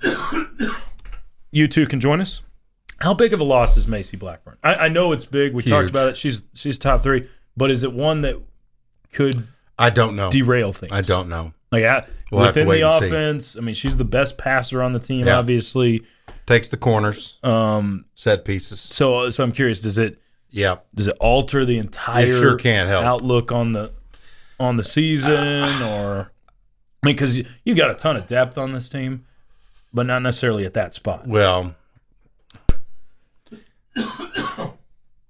you 1.51 1.67
two 1.67 1.85
can 1.87 1.99
join 1.99 2.21
us. 2.21 2.41
How 2.99 3.13
big 3.13 3.33
of 3.33 3.39
a 3.39 3.43
loss 3.43 3.77
is 3.77 3.87
Macy 3.87 4.17
Blackburn? 4.17 4.57
I, 4.63 4.75
I 4.75 4.87
know 4.87 5.11
it's 5.11 5.25
big. 5.25 5.53
We 5.53 5.63
talked 5.63 5.89
about 5.89 6.09
it. 6.09 6.17
She's 6.17 6.45
she's 6.53 6.79
top 6.79 7.03
three, 7.03 7.27
but 7.57 7.69
is 7.71 7.83
it 7.83 7.93
one 7.93 8.21
that 8.21 8.41
could 9.11 9.47
I 9.77 9.89
don't 9.89 10.15
know. 10.15 10.31
derail 10.31 10.71
things? 10.71 10.91
I 10.93 11.01
don't 11.01 11.27
know. 11.27 11.53
Like 11.71 11.83
I, 11.83 12.05
We'll 12.31 12.45
within 12.45 12.67
the 12.67 12.89
offense, 12.89 13.55
I 13.57 13.61
mean, 13.61 13.75
she's 13.75 13.97
the 13.97 14.05
best 14.05 14.37
passer 14.37 14.81
on 14.81 14.93
the 14.93 14.99
team. 14.99 15.27
Yeah. 15.27 15.37
Obviously, 15.37 16.03
Takes 16.47 16.69
the 16.69 16.77
corners, 16.77 17.37
um, 17.43 18.05
set 18.15 18.45
pieces. 18.45 18.79
so 18.79 19.29
so 19.29 19.43
I'm 19.43 19.51
curious. 19.51 19.81
Does 19.81 19.97
it 19.97 20.19
Yeah. 20.55 20.77
does 20.93 21.07
it 21.07 21.17
alter 21.19 21.65
the 21.65 21.77
entire 21.77 22.25
It 22.25 22.39
sure 22.39 22.55
can 22.57 22.87
help. 22.87 23.03
outlook 23.05 23.51
on 23.51 23.73
the 23.73 23.91
on 24.59 24.77
the 24.77 24.83
season 24.83 25.33
or 25.83 26.31
I 27.03 27.05
mean 27.07 27.15
because 27.15 27.37
you, 27.37 27.45
you 27.65 27.75
got 27.75 27.91
a 27.91 27.95
ton 27.95 28.15
of 28.15 28.25
depth 28.25 28.57
on 28.57 28.71
this 28.71 28.89
team 28.89 29.25
but 29.93 30.05
not 30.05 30.21
necessarily 30.21 30.65
at 30.65 30.73
that 30.75 30.93
spot 30.93 31.27
Well, 31.27 31.75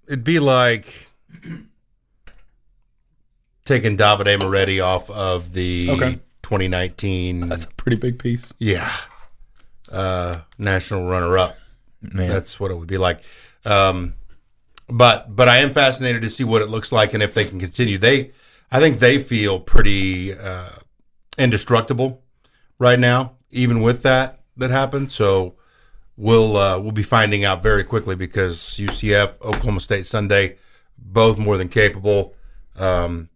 it'd 0.07 0.23
be 0.23 0.39
like 0.39 1.09
taking 3.63 3.97
Davide 3.97 4.39
Moretti 4.39 4.79
off 4.79 5.09
of 5.09 5.53
the 5.53 5.89
Okay. 5.91 6.19
2019, 6.43 7.49
that's 7.49 7.63
a 7.63 7.67
pretty 7.69 7.97
big 7.97 8.19
piece 8.19 8.53
yeah, 8.59 8.91
uh, 9.91 10.41
national 10.59 11.07
runner-up. 11.07 11.57
man 12.01 12.27
That's 12.27 12.59
what 12.59 12.69
it 12.69 12.75
would 12.77 12.87
be 12.87 12.99
like. 12.99 13.21
Um, 13.65 14.13
but 14.87 15.35
but 15.35 15.47
I 15.49 15.57
am 15.57 15.73
fascinated 15.73 16.21
to 16.23 16.29
see 16.29 16.43
what 16.43 16.61
it 16.61 16.69
looks 16.69 16.91
like 16.91 17.13
and 17.13 17.21
if 17.23 17.33
they 17.33 17.43
can 17.45 17.59
continue. 17.59 17.97
They, 17.97 18.31
I 18.71 18.79
think 18.79 18.99
they 18.99 19.19
feel 19.19 19.59
pretty 19.59 20.33
uh, 20.33 20.69
indestructible 21.37 22.23
right 22.79 22.99
now, 22.99 23.33
even 23.51 23.81
with 23.81 24.03
that 24.03 24.39
that 24.57 24.69
happened. 24.71 25.11
So 25.11 25.55
we'll 26.17 26.55
uh, 26.57 26.77
we'll 26.79 26.91
be 26.91 27.03
finding 27.03 27.43
out 27.45 27.63
very 27.63 27.83
quickly 27.83 28.15
because 28.15 28.57
UCF, 28.57 29.41
Oklahoma 29.41 29.79
State 29.79 30.05
Sunday, 30.05 30.57
both 30.97 31.37
more 31.37 31.57
than 31.57 31.67
capable. 31.69 32.33
Um, 32.77 33.29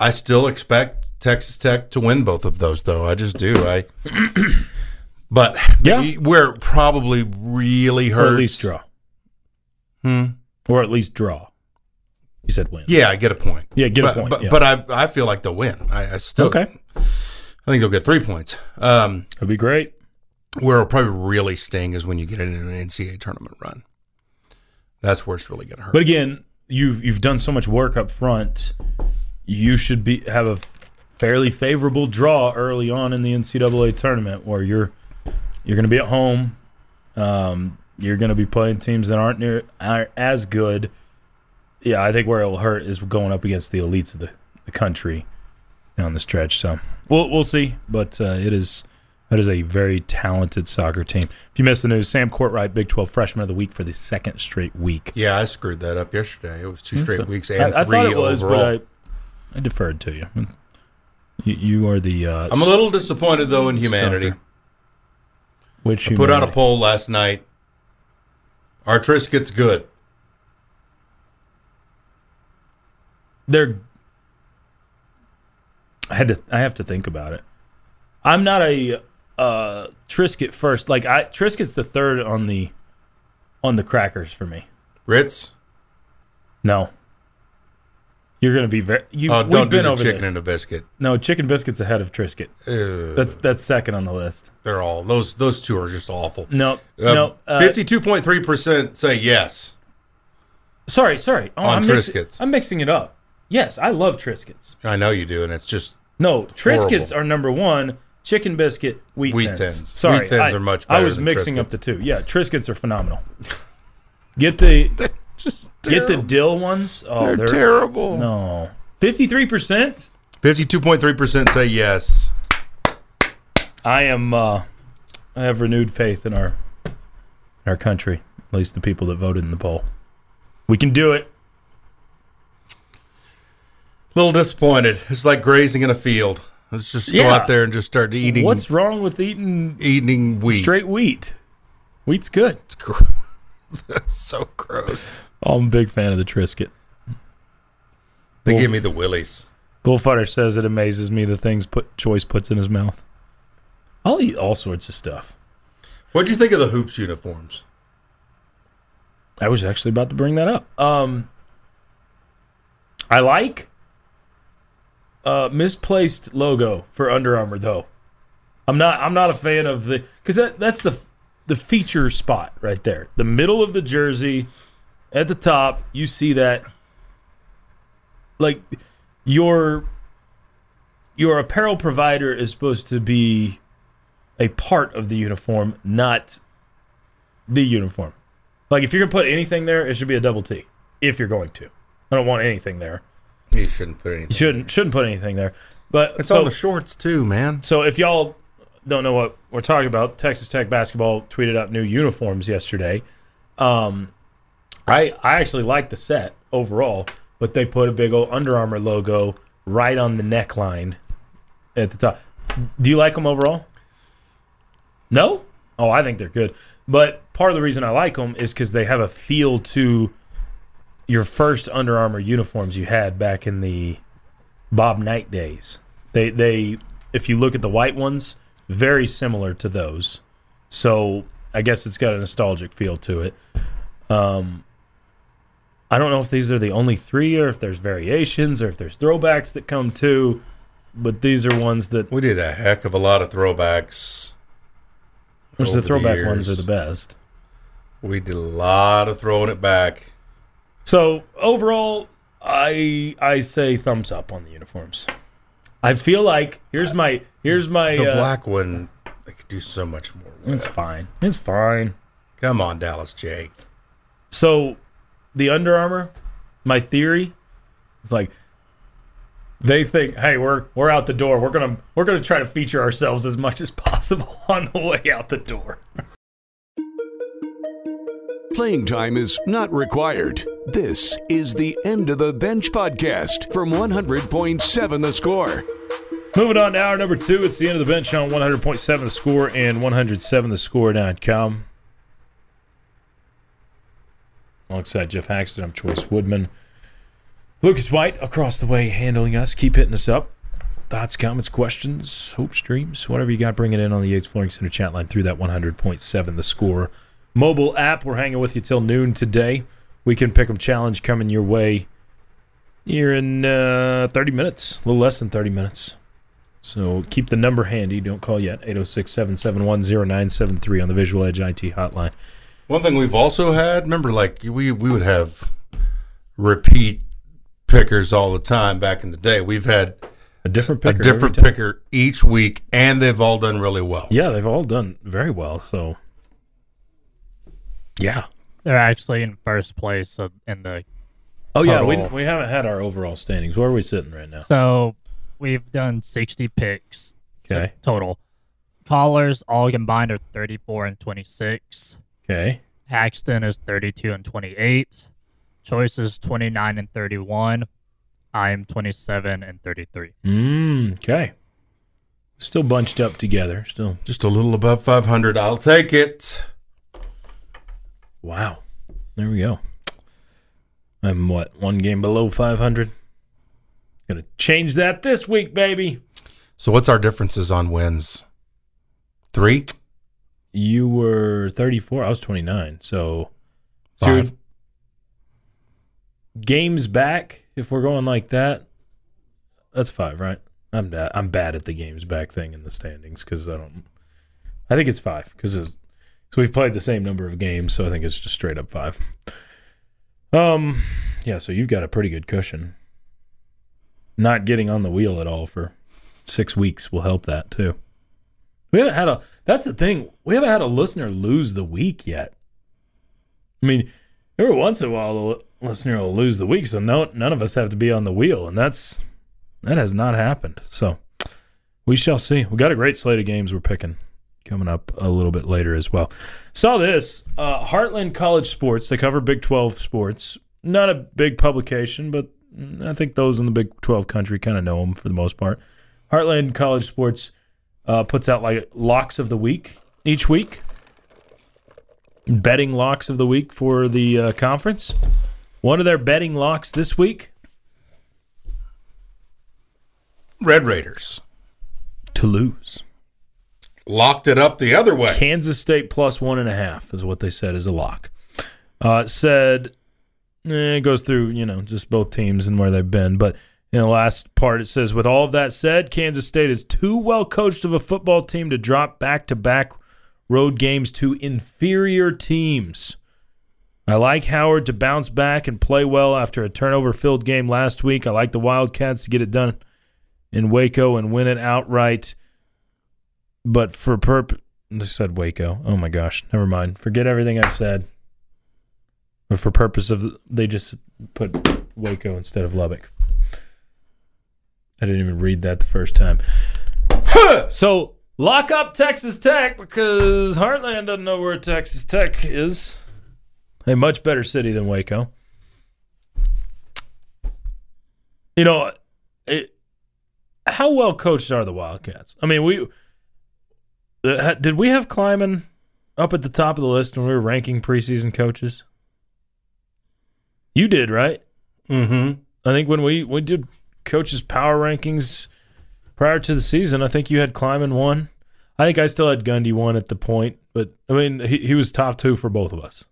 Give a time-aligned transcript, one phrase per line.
[0.00, 3.06] I still expect Texas Tech to win both of those, though.
[3.06, 3.66] I just do.
[3.66, 3.84] I.
[5.30, 6.02] But Yeah.
[6.14, 8.32] where it probably really or hurts.
[8.32, 8.80] at least draw
[10.02, 10.24] Hmm.
[10.68, 11.48] Or at least draw
[12.44, 13.66] you said win Yeah, I get a point.
[13.74, 14.48] Yeah, get a but, point, But, yeah.
[14.50, 15.76] but I I feel like they'll win.
[15.90, 18.56] I, I still okay I think they'll get three points.
[18.78, 19.92] Um, It'd be great.
[20.60, 23.82] where it'll probably really sting is when you get into an NCAA tournament run.
[25.02, 25.92] That's where it's really going to hurt.
[25.92, 28.72] But again, you've you've done so much work up front.
[29.44, 30.56] You should be have a
[31.10, 34.92] fairly favorable draw early on in the NCAA tournament, where you're
[35.64, 36.56] you're going to be at home.
[37.16, 40.90] Um, you're going to be playing teams that aren't near aren't as good.
[41.82, 44.30] Yeah, I think where it'll hurt is going up against the elites of the,
[44.64, 45.26] the country
[45.96, 46.58] down the stretch.
[46.58, 46.78] So
[47.08, 48.84] we'll we'll see, but uh, it is
[49.30, 51.24] that is a very talented soccer team.
[51.52, 53.92] If you missed the news, Sam Courtright, Big 12 Freshman of the Week for the
[53.92, 55.12] second straight week.
[55.14, 56.62] yeah, I screwed that up yesterday.
[56.62, 58.78] It was two straight So- weeks and I, I three was, overall.
[58.78, 58.86] but
[59.54, 60.26] I, I deferred to you.
[61.44, 62.26] You, you are the.
[62.26, 64.28] Uh, I'm a little disappointed though in humanity.
[64.30, 64.40] Sucker.
[65.84, 67.44] Which I put out a poll last night.
[68.88, 69.86] Our Triscuit's good.
[73.46, 73.78] They're.
[76.08, 76.42] I had to.
[76.50, 77.42] I have to think about it.
[78.24, 79.02] I'm not a
[79.36, 80.88] uh, Triscuit first.
[80.88, 82.70] Like I Triscuit's the third on the
[83.62, 84.66] on the crackers for me.
[85.04, 85.52] Ritz,
[86.62, 86.88] No.
[88.40, 89.02] You're gonna be very.
[89.10, 90.28] You, oh, we've don't do been the over chicken this.
[90.28, 90.84] and a biscuit.
[91.00, 92.48] No, chicken biscuits ahead of Triscuit.
[92.68, 94.52] Ugh, That's that's second on the list.
[94.62, 95.34] they're all those.
[95.34, 96.46] Those two are just awful.
[96.50, 96.78] No, Uh,
[97.14, 97.36] no.
[97.48, 99.74] Uh, Fifty-two point three percent say yes.
[100.86, 101.50] Sorry, sorry.
[101.56, 102.40] Oh, On I'm mixi- Triscuits.
[102.40, 103.16] I'm mixing it up.
[103.48, 104.76] Yes, I love Triscuits.
[104.84, 107.14] I know you do, and it's just No, Triscuits Horrible.
[107.16, 107.98] are number one.
[108.24, 109.58] Chicken biscuit, wheat, Wheat thins.
[109.78, 109.88] Thins.
[109.88, 111.58] Sorry, Wheat Thins I, are much I was mixing Triscuits.
[111.60, 111.98] up the two.
[112.02, 113.20] Yeah, Triscuits are phenomenal.
[114.38, 117.04] Get the just get the dill ones.
[117.08, 118.18] Oh, They're, they're, terrible.
[118.18, 118.70] no.
[119.00, 120.10] Fifty-three percent.
[120.42, 122.32] Fifty-two point three percent say yes.
[123.84, 124.34] I am.
[124.34, 124.64] Uh,
[125.36, 126.54] I have renewed faith in our
[127.66, 128.22] our country.
[128.52, 129.84] At least the people that voted in the poll.
[130.66, 131.30] We can do it.
[132.72, 135.00] A little disappointed.
[135.08, 136.42] It's like grazing in a field.
[136.70, 137.34] Let's just go Yeah.
[137.34, 138.44] out there and just start eating.
[138.44, 140.60] What's wrong with eating eating wheat?
[140.62, 141.34] straight wheat?
[142.04, 142.56] Wheat's good.
[142.64, 143.04] It's gr-
[144.06, 145.22] so gross.
[145.42, 146.70] I'm a big fan of the Triscuit.
[148.44, 149.48] They Well- give me the willies.
[149.82, 153.02] Bullfighter says it amazes me the things put Chois puts in his mouth.
[154.04, 155.36] I'll eat all sorts of stuff.
[156.12, 157.64] What'd you think of the hoops uniforms?
[159.40, 160.66] I was actually about to bring that up.
[160.80, 161.28] Um,
[163.10, 163.68] I like
[165.24, 167.86] uh, misplaced logo for Under Armour though.
[168.66, 169.00] I'm not.
[169.00, 170.98] I'm not a fan of the because that, that's the
[171.46, 174.46] the feature spot right there, the middle of the jersey,
[175.12, 175.82] at the top.
[175.92, 176.64] You see that,
[178.38, 178.60] like
[179.24, 179.84] your
[181.16, 183.58] your apparel provider is supposed to be
[184.38, 186.38] a part of the uniform, not
[187.48, 188.12] the uniform.
[188.70, 190.66] Like if you're gonna put anything there, it should be a double T.
[191.00, 191.70] If you're going to,
[192.10, 193.02] I don't want anything there.
[193.52, 194.30] You shouldn't put anything.
[194.30, 195.54] You shouldn't shouldn't put anything there.
[195.90, 197.62] But It's so, on the shorts too, man.
[197.62, 198.36] so if y'all
[198.86, 203.02] don't know what we're talking about, Texas Tech basketball tweeted out new uniforms yesterday.
[203.56, 204.12] Um,
[204.88, 207.06] I I actually like the set overall,
[207.38, 210.94] but they put a big old Under Armour logo right on the neckline
[211.76, 212.20] at the top.
[212.80, 213.66] Do you like them overall?
[215.10, 215.44] No.
[215.78, 216.54] Oh, I think they're good.
[216.88, 220.12] But part of the reason I like them is because they have a feel to
[221.06, 223.98] your first Under Armour uniforms you had back in the
[224.72, 225.78] Bob Knight days.
[226.12, 226.78] They they
[227.12, 228.36] if you look at the white ones,
[228.68, 230.20] very similar to those.
[230.68, 231.24] So
[231.54, 233.34] I guess it's got a nostalgic feel to it.
[234.10, 234.64] Um,
[235.90, 238.76] I don't know if these are the only three, or if there's variations, or if
[238.76, 240.42] there's throwbacks that come too.
[240.94, 244.34] But these are ones that, We did a heck of a lot of throwbacks.
[245.56, 247.16] which the over the throwback ones are the best.
[248.02, 250.12] We did a lot of throwing it back.
[250.84, 252.08] So overall,
[252.42, 255.06] I I say thumbs up on the uniforms.
[255.82, 259.84] I feel like here's my here's my The uh, black one, I could do so
[259.86, 260.32] much more.
[260.44, 260.54] With.
[260.54, 261.08] It's fine.
[261.20, 261.94] It's fine.
[262.40, 263.50] Come on, Dallas Jake.
[264.30, 264.76] So,
[265.38, 266.10] the Under Armour,
[266.64, 267.32] my theory
[268.04, 268.30] is like
[269.60, 271.40] they think, hey, we're we're out the door.
[271.40, 275.10] We're gonna we're gonna try to feature ourselves as much as possible on the way
[275.10, 275.78] out the door.
[278.54, 280.44] Playing time is not required.
[280.66, 285.64] This is the End of the Bench podcast from 100.7 The Score.
[286.36, 287.44] Moving on to hour number two.
[287.44, 291.64] It's the end of the bench on 100.7 the score and 107thescore.com.
[294.70, 296.48] Alongside Geoff Haxton, I'm Chois Woodman.
[297.62, 299.54] Lucas White across the way handling us.
[299.54, 300.30] Keep hitting us up.
[300.90, 304.50] Thoughts, comments, questions, hopes, dreams, whatever you got, bring it in on the Yates Flooring
[304.50, 306.90] Center chat line through that 100.7 the score
[307.34, 308.04] mobile app.
[308.04, 309.64] We're hanging with you till noon today.
[310.04, 311.86] Weekend Pick'em Challenge coming your way
[312.84, 315.96] here in uh, 30 minutes, a little less than 30 minutes.
[316.60, 318.00] So keep the number handy.
[318.00, 318.60] Don't call yet.
[318.62, 322.12] 806 771 0973 on the Visual Edge IT hotline.
[322.68, 325.50] One thing we've also had, remember, like we we would have
[326.36, 327.00] repeat
[327.66, 329.40] pickers all the time back in the day.
[329.40, 329.94] We've had
[330.44, 331.02] A different picker, a picker.
[331.12, 331.54] different every time.
[331.54, 334.06] picker each week, and they've all done really well.
[334.10, 335.58] Yeah, they've all done very well.
[335.60, 335.96] So,
[337.98, 338.26] yeah.
[338.64, 340.84] They're actually in first place of, in the.
[341.54, 341.82] Oh, yeah.
[341.82, 343.56] We, we haven't had our overall standings.
[343.56, 344.38] Where are we sitting right now?
[344.42, 344.94] So
[345.38, 347.14] we've done 60 picks
[347.50, 347.72] Okay.
[347.80, 348.18] total.
[348.84, 351.98] Callers all combined are 34 and 26.
[352.28, 352.60] Okay.
[352.86, 355.08] Haxton is 32 and 28.
[355.66, 357.64] Chois is 29 and 31.
[358.34, 360.10] I'm 27 and 33.
[360.24, 361.32] Mm, okay.
[362.38, 363.64] Still bunched up together.
[363.64, 363.98] Still.
[364.04, 365.36] Just a little above 500.
[365.36, 366.44] I'll take it.
[368.22, 368.58] Wow.
[369.16, 369.58] There we go.
[371.02, 371.58] I'm what?
[371.60, 372.90] One game below 500.
[374.08, 376.00] Gonna change that this week, baby.
[376.56, 378.24] So, what's our differences on wins?
[379.32, 379.66] Three,
[380.52, 382.04] You were 34.
[382.04, 382.78] I was 29.
[382.80, 383.30] So,
[383.96, 384.32] so five.
[386.40, 387.44] games back.
[387.56, 388.66] If we're going like that,
[389.72, 390.38] that's five, right?
[390.72, 391.10] I'm bad.
[391.14, 393.84] I'm bad at the games back thing in the standings because I don't.
[394.70, 395.70] I think it's five because so
[396.36, 398.98] we've played the same number of games, so I think it's just straight up five.
[400.32, 400.82] Um,
[401.24, 401.38] yeah.
[401.38, 402.74] So you've got a pretty good cushion.
[404.16, 405.72] Not getting on the wheel at all for
[406.26, 407.76] six weeks will help that too.
[408.70, 409.22] We haven't had a.
[409.44, 410.10] That's the thing.
[410.24, 412.34] We haven't had a listener lose the week yet.
[413.62, 413.90] I mean,
[414.38, 417.42] every once in a while, the listener will lose the week, so no, none of
[417.42, 419.04] us have to be on the wheel, and that's
[419.62, 420.60] that has not happened.
[420.64, 420.98] So
[421.86, 422.44] we shall see.
[422.44, 423.96] We got a great slate of games we're picking
[424.44, 426.10] coming up a little bit later as well.
[426.54, 428.88] Saw this uh, Heartland College Sports.
[428.88, 430.38] They cover Big Twelve sports.
[430.62, 432.28] Not a big publication, but
[432.82, 435.36] I think those in the Big Twelve country kind of know them for the most
[435.36, 435.60] part.
[436.12, 437.32] Heartland College Sports
[437.88, 440.60] uh, puts out like locks of the week each week
[442.28, 444.94] betting locks of the week for the uh, conference.
[445.60, 447.32] One of their betting locks this week:
[450.42, 451.20] Red Raiders
[452.14, 452.84] to lose,
[453.86, 455.12] locked it up the other way.
[455.16, 458.10] Kansas State plus one and a half is what they said is a lock.
[458.80, 459.74] Uh, said
[460.46, 463.34] eh, it goes through you know just both teams and where they've been, but
[463.72, 466.98] in the last part it says with all of that said, Kansas State is too
[466.98, 469.72] well coached of a football team to drop back to back
[470.28, 472.96] road games to inferior teams.
[473.86, 477.82] I like Howard to bounce back and play well after a turnover filled game last
[477.82, 478.06] week.
[478.06, 479.56] I like the Wildcats to get it done
[480.30, 482.14] in Waco and win it outright.
[483.46, 484.38] But for perp,
[484.70, 485.60] I said Waco.
[485.64, 486.78] Oh my gosh, never mind.
[486.78, 487.86] Forget everything I've said.
[489.30, 490.74] But for purpose of, they just
[491.14, 491.34] put
[491.74, 492.92] Waco instead of Lubbock.
[494.80, 496.18] I didn't even read that the first time.
[497.48, 502.78] so lock up Texas Tech because Heartland doesn't know where Texas Tech is.
[503.66, 505.10] A much better city than Waco.
[508.36, 508.72] You know,
[509.26, 509.54] it,
[510.46, 512.14] how well coached are the Wildcats?
[512.22, 512.66] I mean, we
[514.02, 515.42] did we have Klieman
[515.96, 518.62] up at the top of the list when we were ranking preseason coaches?
[520.54, 521.22] You did, right?
[521.68, 522.20] Mm-hmm.
[522.48, 523.46] I think when we we did
[523.88, 525.26] coaches power rankings
[525.96, 528.10] prior to the season, I think you had Klieman one.
[528.58, 531.54] I think I still had Gundy one at the point, but I mean he, he
[531.54, 532.84] was top two for both of us.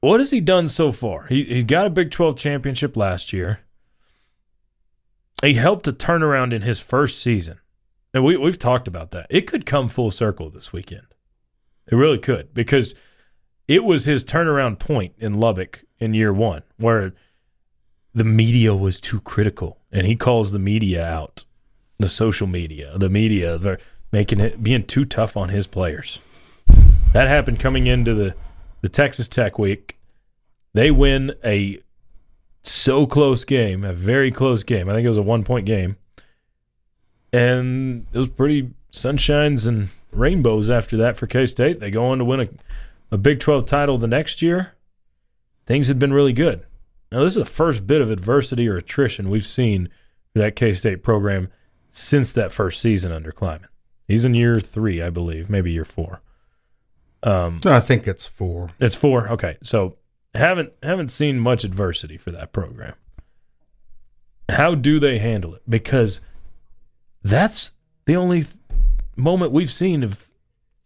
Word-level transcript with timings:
What 0.00 0.20
has 0.20 0.30
he 0.30 0.40
done 0.40 0.68
so 0.68 0.92
far? 0.92 1.26
He 1.26 1.44
he 1.44 1.62
got 1.62 1.86
a 1.86 1.90
Big 1.90 2.10
Twelve 2.10 2.36
championship 2.36 2.96
last 2.96 3.32
year. 3.32 3.60
He 5.42 5.54
helped 5.54 5.86
a 5.88 5.92
turnaround 5.92 6.52
in 6.52 6.62
his 6.62 6.80
first 6.80 7.20
season. 7.20 7.60
And 8.14 8.24
we 8.24 8.36
we've 8.36 8.58
talked 8.58 8.88
about 8.88 9.10
that. 9.12 9.26
It 9.30 9.46
could 9.46 9.66
come 9.66 9.88
full 9.88 10.10
circle 10.10 10.50
this 10.50 10.72
weekend. 10.72 11.06
It 11.90 11.96
really 11.96 12.18
could 12.18 12.54
because 12.54 12.94
it 13.66 13.84
was 13.84 14.04
his 14.04 14.24
turnaround 14.24 14.78
point 14.78 15.14
in 15.18 15.40
Lubbock 15.40 15.84
in 15.98 16.14
year 16.14 16.32
one, 16.32 16.62
where 16.76 17.12
the 18.14 18.24
media 18.24 18.74
was 18.74 19.00
too 19.00 19.20
critical, 19.20 19.78
and 19.92 20.06
he 20.06 20.16
calls 20.16 20.52
the 20.52 20.58
media 20.58 21.04
out, 21.04 21.44
the 21.98 22.08
social 22.08 22.46
media, 22.46 22.96
the 22.96 23.08
media, 23.08 23.58
they're 23.58 23.78
making 24.12 24.40
it 24.40 24.62
being 24.62 24.84
too 24.84 25.04
tough 25.04 25.36
on 25.36 25.50
his 25.50 25.66
players. 25.66 26.18
That 27.12 27.28
happened 27.28 27.60
coming 27.60 27.86
into 27.86 28.14
the 28.14 28.34
the 28.80 28.88
Texas 28.88 29.28
Tech 29.28 29.58
week. 29.58 29.98
They 30.74 30.90
win 30.90 31.34
a 31.44 31.78
so 32.62 33.06
close 33.06 33.44
game, 33.44 33.84
a 33.84 33.92
very 33.92 34.30
close 34.30 34.62
game. 34.62 34.88
I 34.88 34.94
think 34.94 35.04
it 35.04 35.08
was 35.08 35.16
a 35.16 35.22
one 35.22 35.44
point 35.44 35.66
game, 35.66 35.96
and 37.32 38.06
it 38.12 38.18
was 38.18 38.28
pretty 38.28 38.70
sunshines 38.92 39.66
and 39.66 39.88
rainbows 40.12 40.70
after 40.70 40.96
that 40.98 41.16
for 41.16 41.26
K 41.26 41.46
State. 41.46 41.80
They 41.80 41.90
go 41.90 42.06
on 42.06 42.18
to 42.18 42.24
win 42.24 42.40
a 42.40 42.48
a 43.10 43.18
Big 43.18 43.40
12 43.40 43.66
title 43.66 43.98
the 43.98 44.06
next 44.06 44.42
year, 44.42 44.74
things 45.66 45.88
had 45.88 45.98
been 45.98 46.12
really 46.12 46.32
good. 46.32 46.64
Now, 47.10 47.22
this 47.22 47.36
is 47.36 47.42
the 47.42 47.44
first 47.44 47.86
bit 47.86 48.00
of 48.00 48.10
adversity 48.10 48.68
or 48.68 48.76
attrition 48.76 49.30
we've 49.30 49.46
seen 49.46 49.88
for 50.32 50.40
that 50.40 50.56
K 50.56 50.74
State 50.74 51.02
program 51.02 51.48
since 51.90 52.32
that 52.32 52.52
first 52.52 52.80
season 52.80 53.12
under 53.12 53.32
Klieman. 53.32 53.68
He's 54.06 54.24
in 54.24 54.34
year 54.34 54.60
three, 54.60 55.02
I 55.02 55.10
believe, 55.10 55.48
maybe 55.50 55.72
year 55.72 55.84
four. 55.84 56.22
Um, 57.22 57.60
I 57.66 57.80
think 57.80 58.06
it's 58.06 58.26
four. 58.26 58.70
it's 58.78 58.94
four. 58.94 59.28
Okay, 59.28 59.56
so 59.62 59.96
haven't 60.34 60.72
haven't 60.82 61.08
seen 61.08 61.38
much 61.38 61.64
adversity 61.64 62.16
for 62.16 62.30
that 62.30 62.52
program. 62.52 62.94
How 64.48 64.74
do 64.74 64.98
they 64.98 65.18
handle 65.18 65.54
it? 65.54 65.62
Because 65.68 66.20
that's 67.22 67.72
the 68.06 68.16
only 68.16 68.42
th- 68.42 68.54
moment 69.16 69.52
we've 69.52 69.72
seen 69.72 70.02
of 70.02 70.28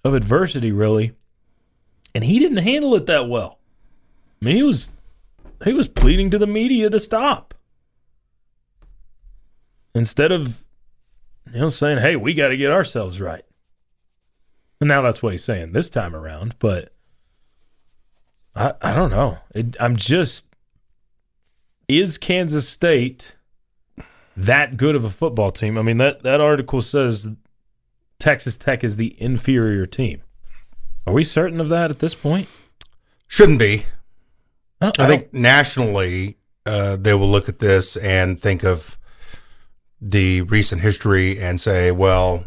of 0.04 0.14
adversity, 0.14 0.72
really. 0.72 1.12
And 2.14 2.24
he 2.24 2.38
didn't 2.38 2.58
handle 2.58 2.94
it 2.94 3.06
that 3.06 3.28
well. 3.28 3.58
I 4.40 4.46
mean, 4.46 4.56
he 4.56 4.62
was 4.62 4.90
he 5.64 5.72
was 5.72 5.88
pleading 5.88 6.30
to 6.30 6.38
the 6.38 6.46
media 6.46 6.90
to 6.90 7.00
stop. 7.00 7.54
instead 9.94 10.32
of 10.32 10.64
you 11.52 11.60
know 11.60 11.68
saying, 11.68 11.98
"Hey, 11.98 12.16
we 12.16 12.34
got 12.34 12.48
to 12.48 12.56
get 12.56 12.70
ourselves 12.72 13.20
right." 13.20 13.44
And 14.80 14.88
now 14.88 15.02
that's 15.02 15.22
what 15.22 15.32
he's 15.32 15.44
saying 15.44 15.72
this 15.72 15.90
time 15.90 16.14
around, 16.14 16.56
but 16.58 16.92
I 18.54 18.72
I 18.80 18.94
don't 18.94 19.10
know. 19.10 19.38
It, 19.54 19.76
I'm 19.80 19.96
just 19.96 20.46
is 21.88 22.18
Kansas 22.18 22.68
State 22.68 23.36
that 24.36 24.76
good 24.76 24.94
of 24.96 25.04
a 25.04 25.10
football 25.10 25.50
team? 25.50 25.76
I 25.78 25.82
mean 25.82 25.98
that 25.98 26.22
that 26.22 26.40
article 26.40 26.80
says 26.82 27.28
Texas 28.18 28.56
Tech 28.56 28.82
is 28.82 28.96
the 28.96 29.14
inferior 29.20 29.86
team. 29.86 30.22
Are 31.06 31.12
we 31.12 31.24
certain 31.24 31.60
of 31.60 31.68
that 31.68 31.90
at 31.90 31.98
this 31.98 32.14
point? 32.14 32.48
Shouldn't 33.26 33.58
be. 33.58 33.84
I, 34.82 34.92
I 34.98 35.06
think 35.06 35.32
nationally, 35.32 36.38
uh, 36.66 36.96
they 36.96 37.14
will 37.14 37.30
look 37.30 37.48
at 37.48 37.58
this 37.58 37.96
and 37.96 38.40
think 38.40 38.64
of 38.64 38.98
the 40.00 40.42
recent 40.42 40.82
history 40.82 41.38
and 41.40 41.60
say, 41.60 41.92
well, 41.92 42.46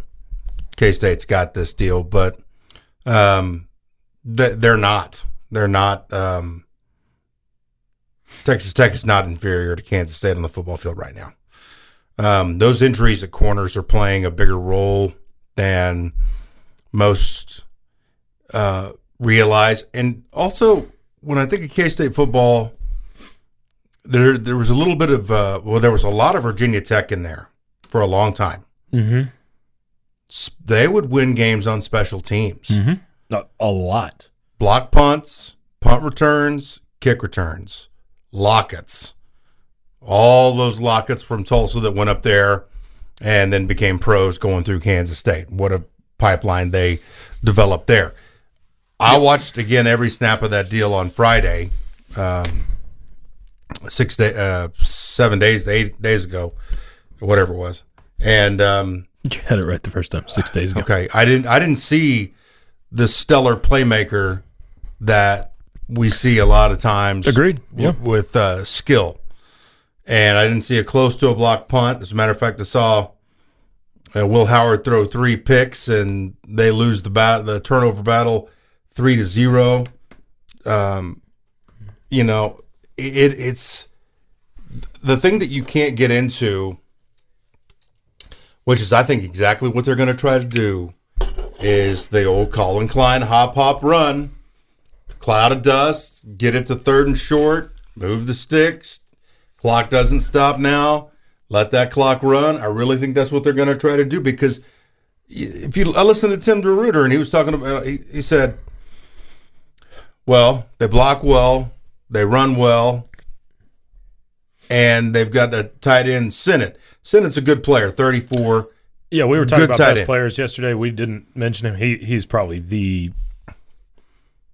K 0.76 0.92
State's 0.92 1.26
got 1.26 1.54
this 1.54 1.74
deal, 1.74 2.04
but 2.04 2.40
um, 3.06 3.68
th- 4.26 4.58
they're 4.58 4.78
not. 4.78 5.24
They're 5.52 5.68
not. 5.68 6.12
Um, 6.12 6.66
Texas 8.44 8.74
Tech 8.74 8.94
is 8.94 9.06
not 9.06 9.26
inferior 9.26 9.76
to 9.76 9.82
Kansas 9.84 10.18
State 10.18 10.36
on 10.36 10.42
the 10.42 10.50
football 10.50 10.78
field 10.78 10.98
right 10.98 11.16
now. 11.16 11.34
Um, 12.18 12.60
those 12.60 12.82
injuries 12.82 13.24
at 13.24 13.32
corners 13.32 13.78
are 13.78 13.84
playing 13.84 14.26
a 14.26 14.32
bigger 14.32 14.60
role 14.60 15.14
than 15.56 16.14
most 16.92 17.64
uh, 18.54 18.92
realize. 19.20 19.86
And 19.94 20.24
also, 20.34 20.92
when 21.26 21.38
I 21.38 21.46
think 21.46 21.64
of 21.66 21.72
K 21.72 21.90
State 21.90 22.14
football, 22.16 22.74
there 24.04 24.38
there 24.38 24.56
was 24.56 24.70
a 24.70 24.76
little 24.76 24.96
bit 24.96 25.10
of 25.10 25.32
uh, 25.32 25.60
well, 25.64 25.80
there 25.80 25.92
was 25.92 26.04
a 26.04 26.10
lot 26.10 26.36
of 26.36 26.44
Virginia 26.44 26.82
Tech 26.82 27.12
in 27.12 27.24
there 27.24 27.50
for 27.84 28.02
a 28.02 28.06
long 28.06 28.34
time. 28.34 28.64
Mhm. 28.94 29.32
They 30.64 30.88
would 30.88 31.10
win 31.10 31.36
games 31.36 31.68
on 31.68 31.82
special 31.82 32.20
teams, 32.20 32.68
Mhm. 32.70 33.00
a, 33.32 33.44
a 33.60 33.68
lot. 33.68 34.30
block 34.58 34.92
punts, 34.92 35.56
punt 35.82 36.04
returns, 36.04 36.82
kick 37.00 37.22
returns, 37.22 37.90
Locketts, 38.34 39.14
all 40.02 40.56
those 40.56 40.80
Locketts 40.80 41.24
from 41.24 41.44
Tulsa 41.44 41.80
that 41.82 41.94
went 41.94 42.10
up 42.10 42.24
there 42.24 42.66
and 43.22 43.52
then 43.54 43.66
became 43.68 43.98
pros 44.00 44.38
going 44.38 44.64
through 44.64 44.80
Kansas 44.82 45.18
State. 45.20 45.50
What 45.52 45.72
a 45.72 45.84
pipeline 46.18 46.72
they 46.72 47.00
developed 47.44 47.88
there. 47.88 48.14
I 49.00 49.18
watched 49.18 49.58
again 49.58 49.88
every 49.88 50.10
snap 50.10 50.42
of 50.42 50.52
that 50.52 50.70
deal 50.70 50.94
on 50.94 51.10
Friday, 51.10 51.72
um, 52.16 52.64
six 53.90 54.16
day, 54.16 54.34
uh, 54.36 54.70
seven 54.76 55.40
days, 55.40 55.68
eight 55.68 56.02
days 56.02 56.24
ago, 56.26 56.54
whatever 57.20 57.54
it 57.54 57.58
was, 57.58 57.84
and 58.20 58.62
um, 58.62 59.08
You 59.30 59.40
had 59.46 59.60
it 59.60 59.66
right 59.66 59.82
the 59.84 59.90
first 59.90 60.12
time, 60.12 60.28
six 60.28 60.50
days 60.52 60.72
ago. 60.72 60.82
Okay, 60.82 61.08
I 61.14 61.26
didn't. 61.26 61.48
I 61.48 61.60
didn't 61.60 61.76
see 61.76 62.34
the 62.92 63.08
stellar 63.08 63.56
playmaker 63.58 64.44
that 65.02 65.54
we 65.90 66.10
see 66.10 66.38
a 66.38 66.46
lot 66.46 66.72
of 66.72 66.80
times. 66.80 67.28
Agreed. 67.28 67.60
w- 67.72 67.90
Yeah. 67.90 67.96
with 68.06 68.36
uh, 68.36 68.64
skill, 68.64 69.20
and 70.08 70.38
I 70.38 70.48
didn't 70.48 70.62
see 70.64 70.78
a 70.78 70.84
close 70.86 71.18
to 71.18 71.28
a 71.30 71.36
block 71.36 71.68
punt. 71.68 72.02
As 72.02 72.12
a 72.14 72.16
matter 72.16 72.32
of 72.32 72.40
fact, 72.40 72.62
I 72.62 72.64
saw 72.64 73.10
uh, 74.16 74.26
Will 74.26 74.46
Howard 74.46 74.86
throw 74.86 75.04
three 75.04 75.36
picks, 75.36 75.90
and 75.90 76.36
they 76.48 76.72
lose 76.72 77.02
the 77.02 77.10
bat, 77.10 77.46
the 77.46 77.60
turnover 77.60 78.02
battle, 78.02 78.50
three 78.96 79.16
to 79.16 79.24
zero. 79.24 79.86
Um, 80.66 81.22
you 82.10 82.24
know, 82.24 82.60
it 82.98 83.40
it's 83.40 83.88
the 85.04 85.18
thing 85.18 85.40
that 85.40 85.48
you 85.48 85.64
can't 85.64 85.96
get 85.96 86.10
into 86.10 86.80
which 88.66 88.82
is 88.82 88.92
I 88.92 89.04
think 89.04 89.24
exactly 89.24 89.70
what 89.70 89.86
they're 89.86 89.96
going 89.96 90.10
to 90.10 90.14
try 90.14 90.38
to 90.38 90.44
do 90.44 90.94
is 91.62 92.10
the 92.10 92.26
old 92.26 92.52
Collin 92.52 92.88
Klein 92.88 93.22
hop 93.22 93.56
hop 93.56 93.82
run, 93.82 94.32
cloud 95.20 95.52
of 95.54 95.62
dust, 95.62 96.38
get 96.38 96.56
it 96.56 96.66
to 96.68 96.76
third 96.76 97.08
and 97.08 97.18
short, 97.18 97.72
move 97.96 98.28
the 98.28 98.34
sticks, 98.34 99.02
clock 99.58 99.90
doesn't 99.90 100.20
stop 100.20 100.60
now, 100.60 101.12
let 101.48 101.72
that 101.72 101.92
clock 101.92 102.22
run. 102.22 102.58
I 102.58 102.66
really 102.66 102.98
think 102.98 103.16
that's 103.16 103.32
what 103.32 103.44
they're 103.44 103.54
going 103.54 103.70
to 103.70 103.78
try 103.78 103.96
to 103.96 104.04
do 104.04 104.20
because 104.20 104.62
if 105.30 105.78
you 105.78 105.94
I 105.96 106.04
listened 106.04 106.34
to 106.34 106.44
Tim 106.44 106.62
DeRuyter 106.62 107.04
and 107.04 107.14
he 107.14 107.20
was 107.20 107.32
talking 107.32 107.54
about 107.54 107.86
he, 107.86 108.00
he 108.12 108.22
said, 108.22 108.58
well, 110.26 110.68
they 110.78 110.88
block 110.88 111.24
well, 111.24 111.72
they 112.10 112.26
run 112.26 112.56
well, 112.56 113.08
and 114.70 115.14
they've 115.14 115.32
got 115.32 115.54
a 115.54 115.66
tight 115.82 116.08
end 116.08 116.34
Sinnott. 116.34 116.78
Sinnott's 117.02 117.38
a 117.38 117.42
good 117.42 117.64
player, 117.64 117.90
34. 117.92 118.70
Yeah, 119.12 119.26
we 119.26 119.38
were 119.38 119.46
talking 119.46 119.66
about 119.66 119.78
best 119.78 119.98
end. 120.00 120.06
players 120.06 120.38
yesterday. 120.38 120.74
We 120.74 120.90
didn't 120.92 121.36
mention 121.36 121.68
him. 121.68 121.76
He 121.76 121.98
he's 121.98 122.26
probably 122.26 122.60
the 122.60 123.12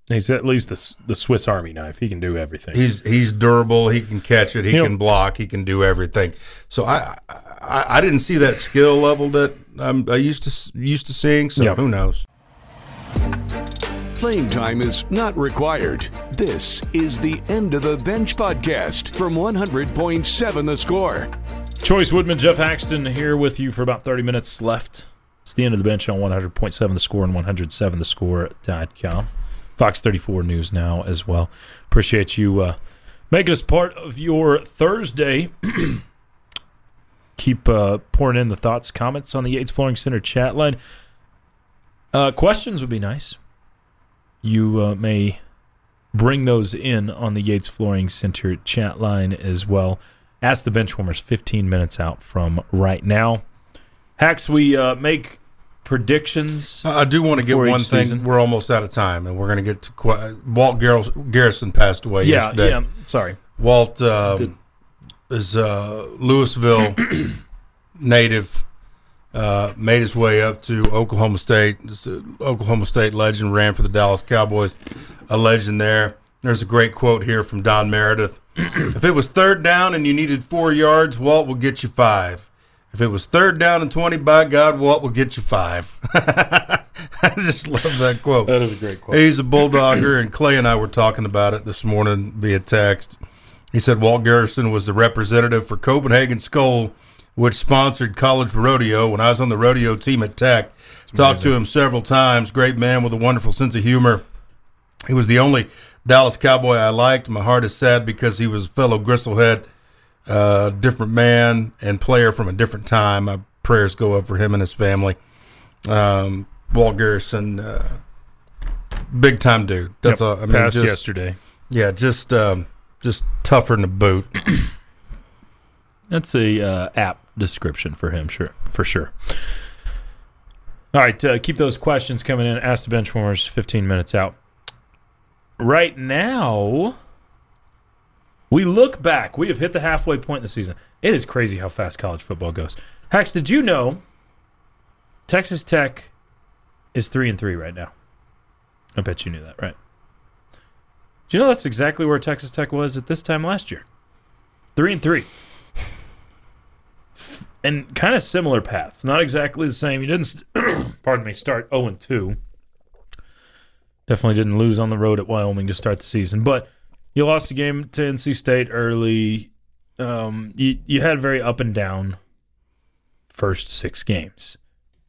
he's 0.07 0.29
at 0.29 0.45
least 0.45 0.67
the 0.69 0.95
the 1.07 1.15
Swiss 1.15 1.47
Army 1.47 1.71
knife. 1.73 1.97
He 1.99 2.09
can 2.09 2.19
do 2.19 2.37
everything. 2.37 2.75
He's 2.75 2.99
he's 3.09 3.31
durable. 3.31 3.87
He 3.89 4.01
can 4.01 4.19
catch 4.19 4.55
it. 4.57 4.65
He 4.65 4.71
You 4.71 4.79
know- 4.79 4.85
can 4.87 4.97
block. 4.97 5.37
He 5.37 5.47
can 5.47 5.63
do 5.63 5.83
everything. 5.83 6.33
So 6.67 6.83
I, 6.85 7.17
I 7.29 7.85
I 7.87 8.01
didn't 8.01 8.19
see 8.19 8.37
that 8.37 8.57
skill 8.57 8.97
level 8.97 9.29
that 9.29 9.53
I'm 9.79 10.07
I 10.09 10.17
used 10.17 10.43
to 10.43 10.77
used 10.77 11.07
to 11.07 11.13
seeing. 11.13 11.49
So 11.49 11.63
Yeah. 11.63 11.75
who 11.75 11.87
knows? 11.87 12.27
Playing 14.21 14.49
time 14.49 14.83
is 14.83 15.03
not 15.09 15.35
required. 15.35 16.07
This 16.33 16.83
is 16.93 17.19
the 17.19 17.41
End 17.49 17.73
of 17.73 17.81
the 17.81 17.97
Bench 17.97 18.35
podcast 18.35 19.15
from 19.15 19.33
100.7 19.33 20.65
The 20.67 20.77
Score. 20.77 21.27
Chois 21.79 22.13
Woodman, 22.13 22.37
Geoff 22.37 22.57
Haxton 22.57 23.07
here 23.07 23.35
with 23.35 23.59
you 23.59 23.71
for 23.71 23.81
about 23.81 24.03
30 24.03 24.21
minutes 24.21 24.61
left. 24.61 25.07
It's 25.41 25.55
the 25.55 25.65
end 25.65 25.73
of 25.73 25.79
the 25.79 25.83
bench 25.83 26.07
on 26.07 26.19
100.7 26.19 26.93
The 26.93 26.99
Score 26.99 27.23
and 27.23 27.33
107thescore.com. 27.33 29.27
Fox 29.75 30.01
34 30.01 30.43
News 30.43 30.71
now 30.71 31.01
as 31.01 31.27
well. 31.27 31.49
Appreciate 31.85 32.37
you 32.37 32.61
uh, 32.61 32.75
making 33.31 33.53
us 33.53 33.63
part 33.63 33.95
of 33.95 34.19
your 34.19 34.63
Thursday. 34.63 35.49
Keep 37.37 37.67
uh, 37.67 37.97
pouring 38.11 38.39
in 38.39 38.49
the 38.49 38.55
thoughts, 38.55 38.91
comments 38.91 39.33
on 39.33 39.45
the 39.45 39.49
Yates 39.53 39.71
Flooring 39.71 39.95
Center 39.95 40.19
chat 40.19 40.55
line. 40.55 40.77
Uh, 42.13 42.29
questions 42.29 42.81
would 42.81 42.89
be 42.91 42.99
nice. 42.99 43.37
You 44.41 44.81
uh, 44.81 44.95
may 44.95 45.39
bring 46.13 46.45
those 46.45 46.73
in 46.73 47.09
on 47.09 47.33
the 47.33 47.41
Yates 47.41 47.67
Flooring 47.67 48.09
Center 48.09 48.55
chat 48.57 48.99
line 48.99 49.33
as 49.33 49.67
well. 49.67 49.99
Ask 50.41 50.65
the 50.65 50.71
benchwarmers 50.71 51.21
15 51.21 51.69
minutes 51.69 51.99
out 51.99 52.23
from 52.23 52.63
right 52.71 53.03
now. 53.03 53.43
Hacks, 54.17 54.49
we 54.49 54.75
uh, 54.75 54.95
make 54.95 55.39
predictions. 55.83 56.83
I 56.85 57.05
do 57.05 57.21
want 57.21 57.39
to 57.41 57.45
get 57.45 57.57
one 57.57 57.81
thing. 57.81 58.03
season. 58.03 58.23
We're 58.23 58.39
almost 58.39 58.71
out 58.71 58.83
of 58.83 58.89
time, 58.89 59.27
and 59.27 59.37
we're 59.37 59.47
going 59.47 59.57
to 59.57 59.63
get 59.63 59.81
to 59.83 59.91
qu- 59.91 60.41
Walt 60.47 60.79
Garris- 60.79 61.31
Garrison 61.31 61.71
passed 61.71 62.05
away 62.05 62.23
yeah, 62.23 62.35
yesterday. 62.35 62.69
yeah. 62.69 62.83
Sorry. 63.05 63.37
Walt 63.59 64.01
um, 64.01 64.57
is 65.29 65.55
a 65.55 66.07
Louisville 66.17 66.95
native. 67.99 68.63
Uh, 69.33 69.73
made 69.77 70.01
his 70.01 70.15
way 70.15 70.41
up 70.41 70.61
to 70.63 70.83
Oklahoma 70.91 71.37
State. 71.37 71.85
Just 71.85 72.05
Oklahoma 72.41 72.85
State 72.85 73.13
legend. 73.13 73.53
Ran 73.53 73.73
for 73.73 73.81
the 73.81 73.89
Dallas 73.89 74.21
Cowboys. 74.21 74.75
A 75.29 75.37
legend 75.37 75.79
there. 75.79 76.17
There's 76.41 76.61
a 76.61 76.65
great 76.65 76.93
quote 76.93 77.23
here 77.23 77.43
from 77.43 77.61
Don 77.61 77.89
Meredith. 77.89 78.39
if 78.55 79.03
it 79.03 79.11
was 79.11 79.27
third 79.27 79.63
down 79.63 79.95
and 79.95 80.05
you 80.05 80.13
needed 80.13 80.43
four 80.43 80.73
yards, 80.73 81.17
Walt 81.17 81.47
will 81.47 81.55
get 81.55 81.83
you 81.83 81.89
five. 81.89 82.49
If 82.93 82.99
it 82.99 83.07
was 83.07 83.25
third 83.25 83.57
down 83.57 83.81
and 83.81 83.91
20, 83.91 84.17
by 84.17 84.45
God, 84.45 84.79
Walt 84.79 85.01
will 85.01 85.11
get 85.11 85.37
you 85.37 85.43
five. 85.43 85.97
I 86.13 87.33
just 87.37 87.67
love 87.67 87.99
that 87.99 88.19
quote. 88.21 88.47
That 88.47 88.61
is 88.61 88.73
a 88.73 88.75
great 88.75 88.99
quote. 88.99 89.15
He's 89.15 89.39
a 89.39 89.43
bulldogger, 89.43 90.19
and 90.19 90.31
Clay 90.31 90.57
and 90.57 90.67
I 90.67 90.75
were 90.75 90.87
talking 90.87 91.23
about 91.23 91.53
it 91.53 91.63
this 91.63 91.85
morning 91.85 92.33
via 92.33 92.59
text. 92.59 93.17
He 93.71 93.79
said 93.79 94.01
Walt 94.01 94.23
Garrison 94.23 94.71
was 94.71 94.85
the 94.85 94.93
representative 94.93 95.67
for 95.67 95.77
Copenhagen 95.77 96.39
Skoal, 96.39 96.91
which 97.35 97.53
sponsored 97.53 98.15
college 98.15 98.53
rodeo. 98.53 99.09
When 99.09 99.19
I 99.21 99.29
was 99.29 99.41
on 99.41 99.49
the 99.49 99.57
rodeo 99.57 99.95
team 99.95 100.23
at 100.23 100.35
Tech, 100.37 100.71
talked 101.13 101.41
to 101.41 101.53
him 101.53 101.65
several 101.65 102.01
times. 102.01 102.51
Great 102.51 102.77
man 102.77 103.03
with 103.03 103.13
a 103.13 103.17
wonderful 103.17 103.51
sense 103.51 103.75
of 103.75 103.83
humor. 103.83 104.23
He 105.07 105.13
was 105.13 105.27
the 105.27 105.39
only 105.39 105.67
Dallas 106.05 106.37
Cowboy 106.37 106.75
I 106.75 106.89
liked. 106.89 107.29
My 107.29 107.41
heart 107.41 107.63
is 107.63 107.75
sad 107.75 108.05
because 108.05 108.37
he 108.37 108.47
was 108.47 108.65
a 108.65 108.69
fellow 108.69 108.99
Gristlehead, 108.99 109.65
uh, 110.27 110.69
different 110.71 111.11
man 111.11 111.73
and 111.81 111.99
player 111.99 112.31
from 112.31 112.47
a 112.47 112.53
different 112.53 112.85
time. 112.85 113.25
My 113.25 113.39
prayers 113.63 113.95
go 113.95 114.13
up 114.13 114.27
for 114.27 114.37
him 114.37 114.53
and 114.53 114.61
his 114.61 114.73
family. 114.73 115.15
Um, 115.89 116.47
Walt 116.73 116.97
Garrison, 116.97 117.59
uh, 117.59 117.87
big 119.19 119.39
time 119.39 119.65
dude. 119.65 119.93
That's 120.01 120.21
Yep, 120.21 120.27
all. 120.27 120.37
I 120.37 120.45
mean, 120.45 120.51
Passed 120.51 120.75
just, 120.75 120.87
yesterday. 120.87 121.35
yeah, 121.69 121.91
just 121.91 122.31
um, 122.33 122.67
just 123.01 123.23
tougher 123.43 123.75
than 123.75 123.83
a 123.83 123.87
boot. 123.87 124.25
That's 126.09 126.35
a 126.35 126.61
uh, 126.61 126.89
app 126.95 127.20
description 127.37 127.93
for 127.93 128.11
him, 128.11 128.27
sure, 128.27 128.53
for 128.69 128.83
sure. 128.83 129.11
All 130.93 131.01
right, 131.01 131.23
uh, 131.23 131.39
keep 131.39 131.57
those 131.57 131.77
questions 131.77 132.21
coming 132.23 132.45
in. 132.45 132.57
Ask 132.57 132.87
the 132.87 132.95
benchwarmers. 132.95 133.47
15 133.47 133.87
minutes 133.87 134.13
out. 134.13 134.35
Right 135.57 135.97
now, 135.97 136.95
We 138.49 138.65
look 138.65 139.01
back. 139.01 139.37
We 139.37 139.47
have 139.47 139.59
hit 139.59 139.71
the 139.71 139.79
halfway 139.79 140.17
point 140.17 140.39
in 140.39 140.43
the 140.43 140.49
season. 140.49 140.75
It 141.01 141.13
is 141.13 141.23
crazy 141.23 141.59
how 141.59 141.69
fast 141.69 141.97
college 141.97 142.21
football 142.21 142.51
goes. 142.51 142.75
Hax, 143.09 143.31
did 143.31 143.49
you 143.49 143.61
know 143.61 144.01
Texas 145.25 145.63
Tech 145.63 146.09
is 146.93 147.07
three 147.07 147.29
and 147.29 147.39
three 147.39 147.55
right 147.55 147.73
now? 147.73 147.93
I 148.97 148.99
bet 149.01 149.25
you 149.25 149.31
knew 149.31 149.41
that, 149.41 149.61
right? 149.61 149.77
Do 150.51 151.37
you 151.37 151.39
know 151.39 151.47
that's 151.47 151.65
exactly 151.65 152.05
where 152.05 152.19
Texas 152.19 152.51
Tech 152.51 152.73
was 152.73 152.97
at 152.97 153.07
this 153.07 153.21
time 153.21 153.41
last 153.41 153.71
year? 153.71 153.85
Three 154.75 154.91
and 154.91 155.01
three. 155.01 155.23
And 157.63 157.93
kind 157.95 158.15
of 158.15 158.23
similar 158.23 158.61
paths. 158.61 159.03
Not 159.03 159.21
exactly 159.21 159.67
the 159.67 159.73
same. 159.73 160.01
You 160.01 160.07
didn't, 160.07 160.43
pardon 161.03 161.25
me, 161.25 161.33
start 161.33 161.69
0 161.69 161.87
and 161.87 161.99
2. 161.99 162.37
Definitely 164.07 164.35
didn't 164.35 164.57
lose 164.57 164.79
on 164.79 164.89
the 164.89 164.97
road 164.97 165.19
at 165.19 165.27
Wyoming 165.27 165.67
to 165.67 165.73
start 165.73 165.99
the 165.99 166.03
season. 166.03 166.43
But 166.43 166.67
you 167.13 167.25
lost 167.25 167.51
a 167.51 167.53
game 167.53 167.83
to 167.85 168.01
NC 168.01 168.35
State 168.35 168.69
early. 168.71 169.51
Um, 169.99 170.53
you, 170.55 170.79
you 170.87 171.01
had 171.01 171.21
very 171.21 171.41
up 171.41 171.59
and 171.59 171.73
down 171.73 172.17
first 173.29 173.69
six 173.69 174.03
games. 174.03 174.57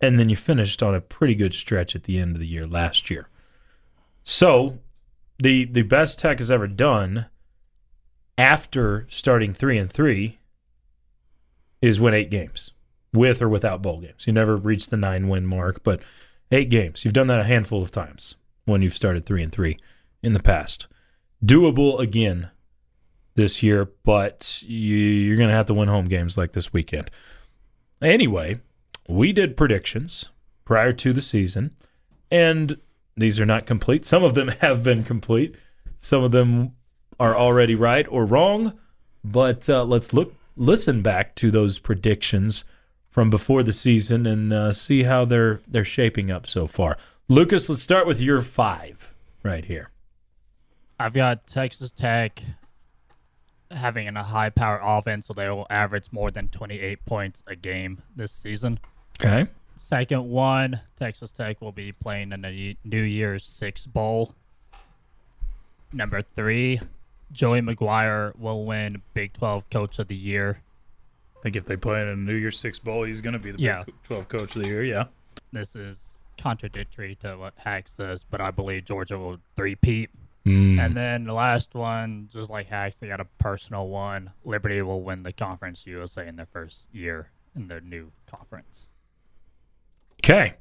And 0.01 0.19
then 0.19 0.29
you 0.29 0.37
finished 0.37 0.83
on 0.83 0.95
a 0.95 1.01
pretty 1.01 1.35
good 1.35 1.55
stretch 1.55 1.95
at 1.95 2.05
the 2.05 2.19
end 2.19 2.35
of 2.35 2.41
the 2.41 2.47
year 2.47 2.67
last 2.67 3.11
year. 3.11 3.29
So 4.25 4.79
the 5.39 5.65
the 5.65 5.83
best 5.83 6.19
Tech 6.19 6.39
has 6.39 6.51
ever 6.51 6.67
done 6.67 7.27
after 8.39 9.07
starting 9.11 9.53
three 9.53 9.79
and 9.79 9.93
three 9.93 10.39
is 11.83 12.01
win 12.01 12.15
eight 12.15 12.31
games 12.31 12.71
with 13.13 13.43
or 13.43 13.49
without 13.49 13.83
bowl 13.83 14.01
games. 14.01 14.27
You 14.27 14.33
never 14.33 14.57
reached 14.57 14.91
the 14.91 14.97
nine 14.97 15.29
win 15.29 15.47
mark, 15.47 15.83
but 15.83 16.01
eight 16.51 16.71
games. 16.71 17.05
You've 17.05 17.13
done 17.13 17.27
that 17.27 17.41
a 17.41 17.45
handful 17.45 17.83
of 17.83 17.91
times 17.91 18.37
when 18.65 18.81
you've 18.81 18.97
started 18.97 19.27
three 19.27 19.43
and 19.43 19.53
three 19.53 19.79
in 20.23 20.33
the 20.33 20.41
past. 20.41 20.87
Doable 21.45 21.99
again 21.99 22.51
this 23.35 23.63
year, 23.63 23.91
but 24.05 24.63
you, 24.63 24.97
you're 24.97 25.37
going 25.37 25.49
to 25.49 25.55
have 25.55 25.67
to 25.67 25.75
win 25.75 25.89
home 25.89 26.07
games 26.07 26.39
like 26.39 26.53
this 26.53 26.73
weekend. 26.73 27.11
Anyway, 28.01 28.61
we 29.09 29.33
did 29.33 29.57
predictions 29.57 30.27
prior 30.65 30.93
to 30.93 31.13
the 31.13 31.21
season, 31.21 31.73
and 32.31 32.79
these 33.17 33.41
are 33.41 33.47
not 33.47 33.67
complete. 33.67 34.07
Some 34.07 34.23
of 34.23 34.35
them 34.35 34.49
have 34.61 34.83
been 34.83 35.03
complete. 35.05 35.57
Some 35.99 36.23
of 36.23 36.31
them 36.31 36.73
are 37.19 37.37
already 37.37 37.75
right 37.75 38.07
or 38.09 38.25
wrong. 38.25 38.79
But 39.25 39.69
uh, 39.69 39.85
let's 39.85 40.13
look, 40.13 40.35
listen 40.57 41.03
back 41.03 41.35
to 41.37 41.51
those 41.51 41.79
predictions 41.79 42.65
from 43.11 43.31
before 43.31 43.63
the 43.63 43.73
season 43.73 44.27
and 44.27 44.53
uh, 44.53 44.73
see 44.73 45.05
how 45.05 45.25
they're 45.25 45.61
they're 45.69 45.85
shaping 45.85 46.31
up 46.31 46.47
so 46.47 46.67
far. 46.67 46.97
Lucas, 47.29 47.69
let's 47.69 47.83
start 47.83 48.07
with 48.07 48.21
your 48.21 48.41
five 48.41 49.13
right 49.43 49.65
here. 49.65 49.91
I've 50.99 51.15
got 51.15 51.47
Texas 51.47 51.91
Tech 51.91 52.43
having 53.71 54.09
a 54.09 54.23
high 54.23 54.51
power 54.51 54.81
offense, 54.83 55.27
so 55.27 55.35
they 55.35 55.49
will 55.49 55.67
average 55.71 56.13
more 56.13 56.31
than 56.31 56.49
28 56.49 57.05
points 57.05 57.43
a 57.47 57.57
game 57.57 58.03
this 58.15 58.33
season. 58.33 58.79
Okay. 59.21 59.51
Second 59.77 60.31
one, 60.31 60.81
Texas 60.99 61.33
Tech 61.33 61.61
will 61.61 61.73
be 61.73 61.93
playing 61.93 62.33
in 62.33 62.43
the 62.43 62.77
New 62.85 63.03
Year's 63.03 63.45
Six 63.45 63.87
Bowl. 63.87 64.35
Number 65.93 66.23
three, 66.23 66.81
Joey 67.33 67.61
McGuire 67.61 68.37
will 68.39 68.65
win 68.65 69.03
Big 69.15 69.33
12 69.33 69.69
Coach 69.71 69.99
of 69.99 70.09
the 70.09 70.17
Year. 70.17 70.61
I 71.37 71.41
think 71.43 71.57
if 71.57 71.65
they 71.65 71.77
play 71.77 72.01
in 72.03 72.09
a 72.09 72.15
New 72.15 72.35
Year's 72.35 72.59
Six 72.59 72.79
bowl, 72.79 73.03
he's 73.03 73.21
going 73.21 73.33
to 73.33 73.39
be 73.39 73.51
the 73.51 73.59
Yeah. 73.59 73.83
Big 73.85 73.95
12 74.05 74.29
coach 74.29 74.55
of 74.55 74.63
the 74.63 74.69
year. 74.69 74.85
Yeah. 74.85 75.07
This 75.53 75.75
is 75.75 76.21
contradictory 76.39 77.17
to 77.17 77.37
what 77.37 77.55
Hack 77.57 77.89
says, 77.89 78.25
but 78.25 78.41
I 78.41 78.53
believe 78.53 78.85
Georgia 78.85 79.19
will 79.19 79.39
three-peat. 79.57 80.11
Mm. 80.47 80.79
And 80.79 80.97
then 80.97 81.25
the 81.25 81.33
last 81.33 81.75
one, 81.75 82.29
just 82.33 82.49
like 82.51 82.67
Hacks, 82.67 82.97
they 82.97 83.09
got 83.09 83.21
a 83.21 83.27
personal 83.39 83.89
one. 83.89 84.31
Liberty 84.45 84.83
will 84.83 85.03
win 85.03 85.25
the 85.25 85.33
Conference 85.33 85.87
USA 85.87 86.27
in 86.27 86.37
their 86.37 86.47
first 86.47 86.87
year 86.93 87.31
in 87.55 87.69
their 87.69 87.81
new 87.81 88.11
conference. 88.27 88.91
Okay. 90.21 90.55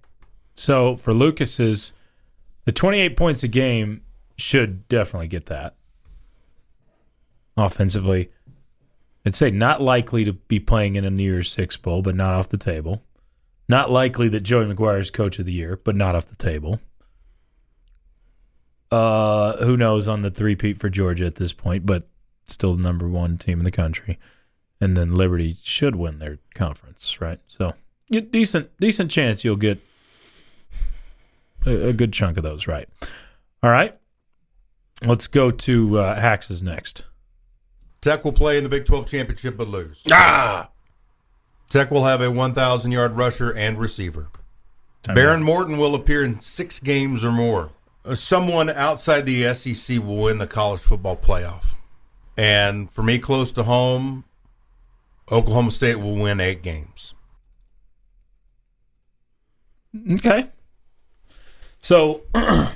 So 0.55 0.95
for 0.95 1.13
Lucas's, 1.13 1.93
the 2.65 2.71
28 2.71 3.15
points 3.15 3.43
a 3.43 3.47
game 3.47 4.01
should 4.38 4.88
definitely 4.88 5.27
get 5.27 5.45
that. 5.47 5.75
Offensively, 7.65 8.32
I'd 9.26 9.36
say 9.36 9.52
not 9.52 9.82
likely 9.82 10.24
to 10.26 10.34
be 10.34 10.60
playing 10.60 10.95
in 10.95 11.06
a 11.06 11.10
New 11.10 11.24
Year's 11.24 11.52
Six 11.52 11.78
Bowl, 11.78 12.02
but 12.02 12.15
not 12.15 12.34
off 12.34 12.50
the 12.50 12.58
table. 12.58 13.04
Not 13.69 13.91
likely 13.91 14.28
that 14.30 14.41
Joey 14.41 14.65
McGuire 14.65 15.00
is 15.00 15.12
coach 15.12 15.39
of 15.39 15.45
the 15.45 15.54
year, 15.54 15.80
but 15.84 15.95
not 15.95 16.15
off 16.15 16.26
the 16.26 16.36
table. 16.36 16.80
Uh, 18.91 19.63
who 19.63 19.78
knows 19.78 20.08
on 20.08 20.21
the 20.21 20.32
three-peat 20.32 20.78
for 20.78 20.89
Georgia 20.89 21.26
at 21.26 21.36
this 21.36 21.54
point, 21.54 21.86
but 21.86 22.04
still 22.47 22.76
the 22.76 22.84
number 22.84 23.08
one 23.08 23.38
team 23.38 23.60
in 23.60 23.65
the 23.65 23.71
country. 23.71 24.19
And 24.82 24.97
then 24.97 25.13
Liberty 25.13 25.56
should 25.62 25.95
win 25.95 26.19
their 26.19 26.39
conference, 26.56 27.21
right? 27.21 27.39
So 27.47 27.76
decent 28.10 28.76
decent 28.78 29.12
chance 29.12 29.45
you'll 29.45 29.56
get 29.56 29.80
a, 31.65 31.89
a 31.89 31.93
good 31.93 32.12
chunk 32.12 32.38
of 32.38 32.43
those 32.43 32.67
right. 32.67 32.89
All 33.63 33.69
right, 33.69 33.95
let's 35.04 35.28
go 35.28 35.52
to 35.52 36.00
uh, 36.00 36.19
Hax's 36.19 36.63
next. 36.63 37.04
Tech 38.01 38.25
will 38.25 38.33
play 38.33 38.57
in 38.57 38.63
the 38.63 38.69
Big 38.69 38.85
12 38.85 39.07
championship 39.07 39.57
but 39.57 39.67
lose. 39.67 40.01
Ah! 40.11 40.69
Tech 41.69 41.91
will 41.91 42.05
have 42.05 42.19
a 42.21 42.31
1,000 42.31 42.91
yard 42.91 43.15
rusher 43.15 43.51
and 43.51 43.77
receiver. 43.77 44.29
Time 45.03 45.15
Behren 45.15 45.43
Morton 45.43 45.77
will 45.77 45.93
appear 45.93 46.23
in 46.23 46.39
six 46.39 46.79
games 46.79 47.23
or 47.23 47.31
more. 47.31 47.69
Uh, 48.03 48.15
someone 48.15 48.69
outside 48.69 49.27
the 49.27 49.53
SEC 49.53 49.99
will 49.99 50.23
win 50.23 50.39
the 50.39 50.47
college 50.47 50.81
football 50.81 51.15
playoff. 51.15 51.75
And 52.35 52.91
for 52.91 53.03
me, 53.03 53.19
close 53.19 53.51
to 53.53 53.63
home, 53.63 54.23
Oklahoma 55.31 55.69
State 55.69 55.99
will 55.99 56.15
win 56.17 56.39
eight 56.39 56.63
games. 56.63 57.13
Okay. 60.13 60.49
So, 61.81 62.23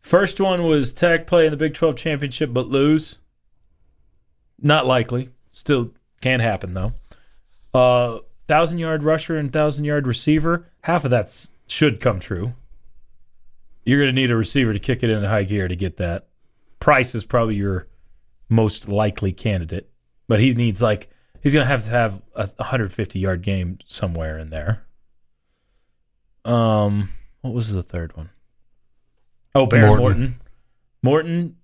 first 0.00 0.40
one 0.40 0.64
was 0.64 0.92
Tech 0.92 1.26
play 1.26 1.46
in 1.46 1.50
the 1.50 1.56
Big 1.56 1.74
12 1.74 1.96
championship 1.96 2.52
but 2.52 2.68
lose. 2.68 3.18
Not 4.68 4.84
likely. 4.84 5.30
Still 5.50 5.92
can 6.20 6.40
happen 6.40 6.74
though. 6.74 6.92
Uh, 7.72 8.18
thousand 8.46 8.76
yard 8.78 9.02
rusher 9.02 9.38
and 9.38 9.50
thousand 9.50 9.86
yard 9.86 10.06
receiver. 10.06 10.66
Half 10.82 11.06
of 11.06 11.10
that 11.10 11.48
should 11.66 12.02
come 12.02 12.20
true. 12.20 12.52
You're 13.86 13.98
going 13.98 14.14
to 14.14 14.20
need 14.20 14.30
a 14.30 14.36
receiver 14.36 14.74
to 14.74 14.78
kick 14.78 15.02
it 15.02 15.08
into 15.08 15.26
high 15.26 15.44
gear 15.44 15.68
to 15.68 15.74
get 15.74 15.96
that. 15.96 16.28
Price 16.80 17.14
is 17.14 17.24
probably 17.24 17.54
your 17.54 17.86
most 18.50 18.90
likely 18.90 19.32
candidate, 19.32 19.88
but 20.26 20.38
he 20.38 20.52
needs 20.52 20.82
like 20.82 21.08
he's 21.42 21.54
going 21.54 21.64
to 21.64 21.70
have 21.70 21.84
to 21.84 21.90
have 21.90 22.20
a 22.34 22.48
150 22.58 23.18
yard 23.18 23.40
game 23.40 23.78
somewhere 23.86 24.38
in 24.38 24.50
there. 24.50 24.84
Um, 26.44 27.08
what 27.40 27.54
was 27.54 27.72
the 27.72 27.82
third 27.82 28.14
one? 28.18 28.28
Oh, 29.54 29.66
Behren 29.66 29.86
Morton. 29.86 30.02
Morton. 30.02 30.40
Morton. 31.02 31.56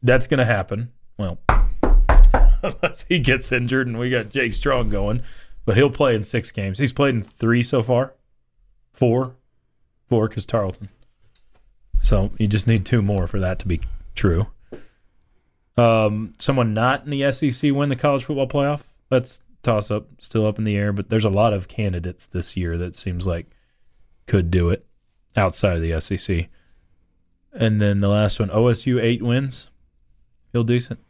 That's 0.00 0.28
going 0.28 0.38
to 0.38 0.44
happen. 0.44 0.92
Well, 1.18 1.38
unless 2.82 3.04
he 3.08 3.18
gets 3.18 3.52
injured 3.52 3.86
and 3.86 3.98
we 3.98 4.10
got 4.10 4.30
Jake 4.30 4.54
Strong 4.54 4.90
going, 4.90 5.22
but 5.64 5.76
he'll 5.76 5.90
play 5.90 6.14
in 6.14 6.22
six 6.22 6.50
games. 6.50 6.78
He's 6.78 6.92
played 6.92 7.14
in 7.14 7.22
three 7.22 7.62
so 7.62 7.82
far. 7.82 8.14
Four, 8.92 9.36
four 10.08 10.28
because 10.28 10.46
Tarleton. 10.46 10.88
So 12.00 12.30
you 12.38 12.46
just 12.46 12.66
need 12.66 12.84
two 12.84 13.00
more 13.00 13.26
for 13.26 13.40
that 13.40 13.58
to 13.60 13.68
be 13.68 13.80
true. 14.14 14.48
Um, 15.76 16.34
someone 16.38 16.74
not 16.74 17.04
in 17.04 17.10
the 17.10 17.32
SEC 17.32 17.72
win 17.72 17.88
the 17.88 17.96
college 17.96 18.24
football 18.24 18.48
playoff. 18.48 18.88
That's 19.08 19.40
toss 19.62 19.90
up, 19.90 20.08
still 20.18 20.46
up 20.46 20.58
in 20.58 20.64
the 20.64 20.76
air. 20.76 20.92
But 20.92 21.08
there's 21.08 21.24
a 21.24 21.30
lot 21.30 21.52
of 21.52 21.68
candidates 21.68 22.26
this 22.26 22.56
year 22.56 22.76
that 22.78 22.94
seems 22.94 23.26
like 23.26 23.46
could 24.26 24.50
do 24.50 24.68
it 24.70 24.84
outside 25.36 25.76
of 25.76 25.82
the 25.82 25.98
SEC. 26.00 26.48
And 27.52 27.80
then 27.80 28.00
the 28.00 28.08
last 28.08 28.40
one, 28.40 28.48
OSU 28.48 29.00
eight 29.00 29.22
wins. 29.22 29.70
Feel 30.52 30.64
decent. 30.64 31.00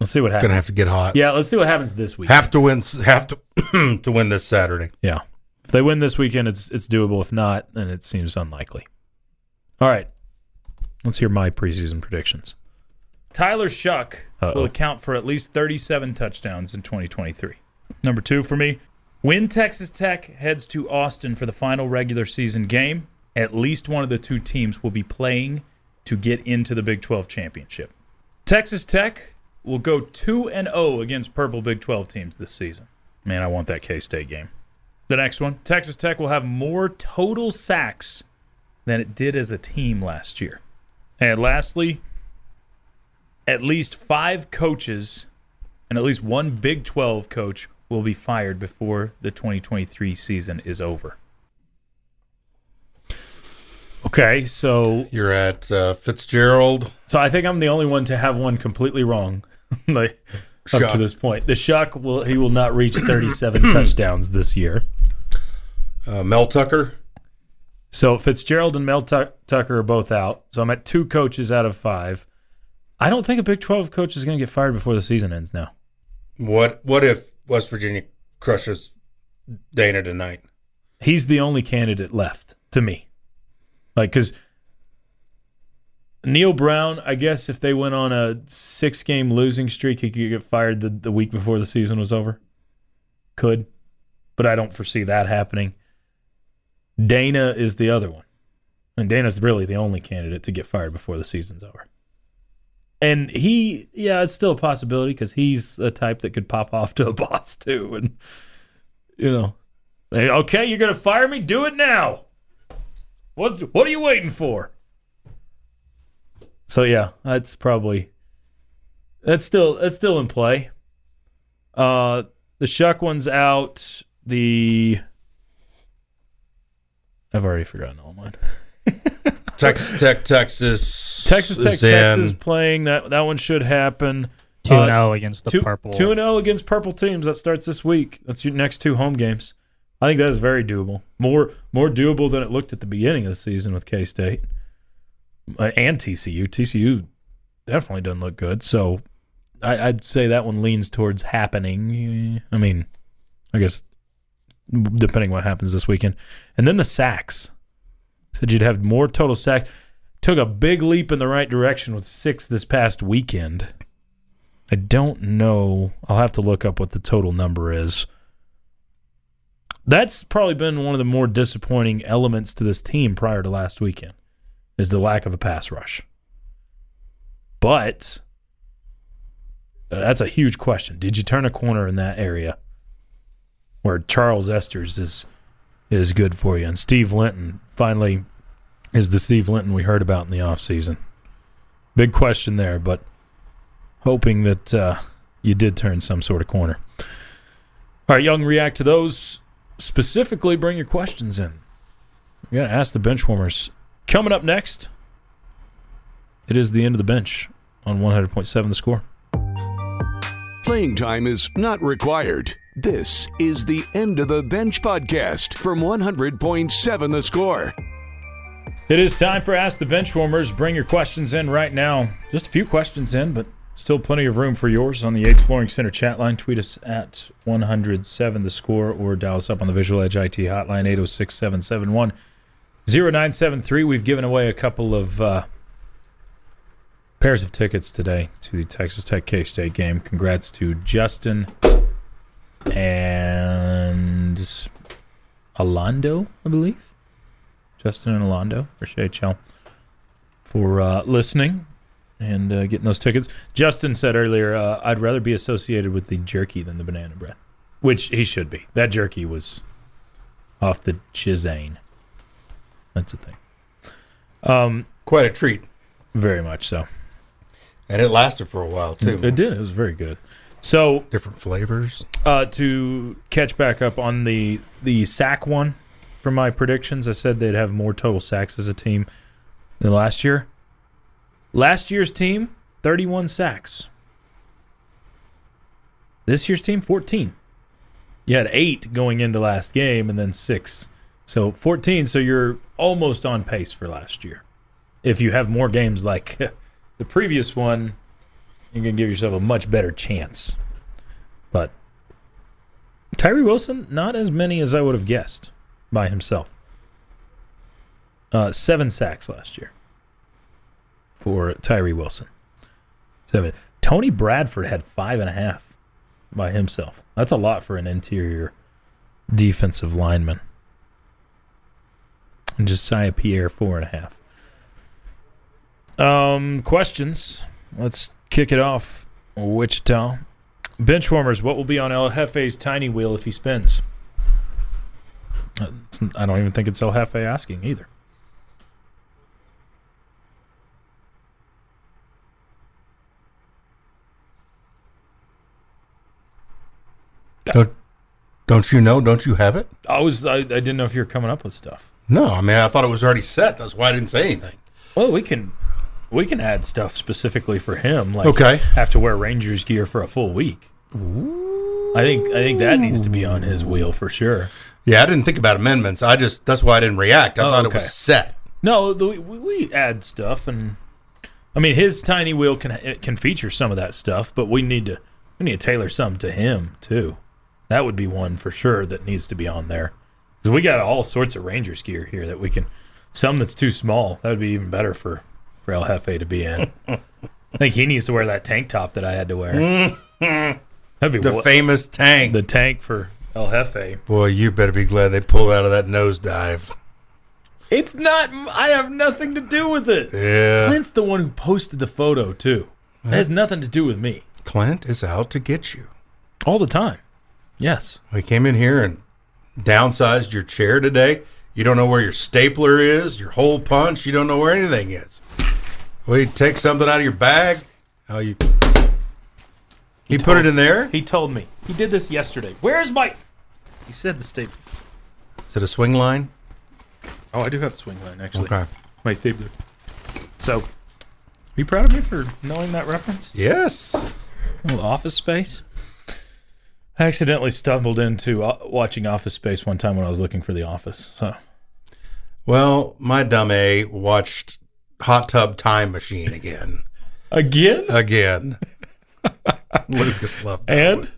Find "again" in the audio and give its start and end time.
446.32-446.82, 447.30-447.84, 447.88-448.58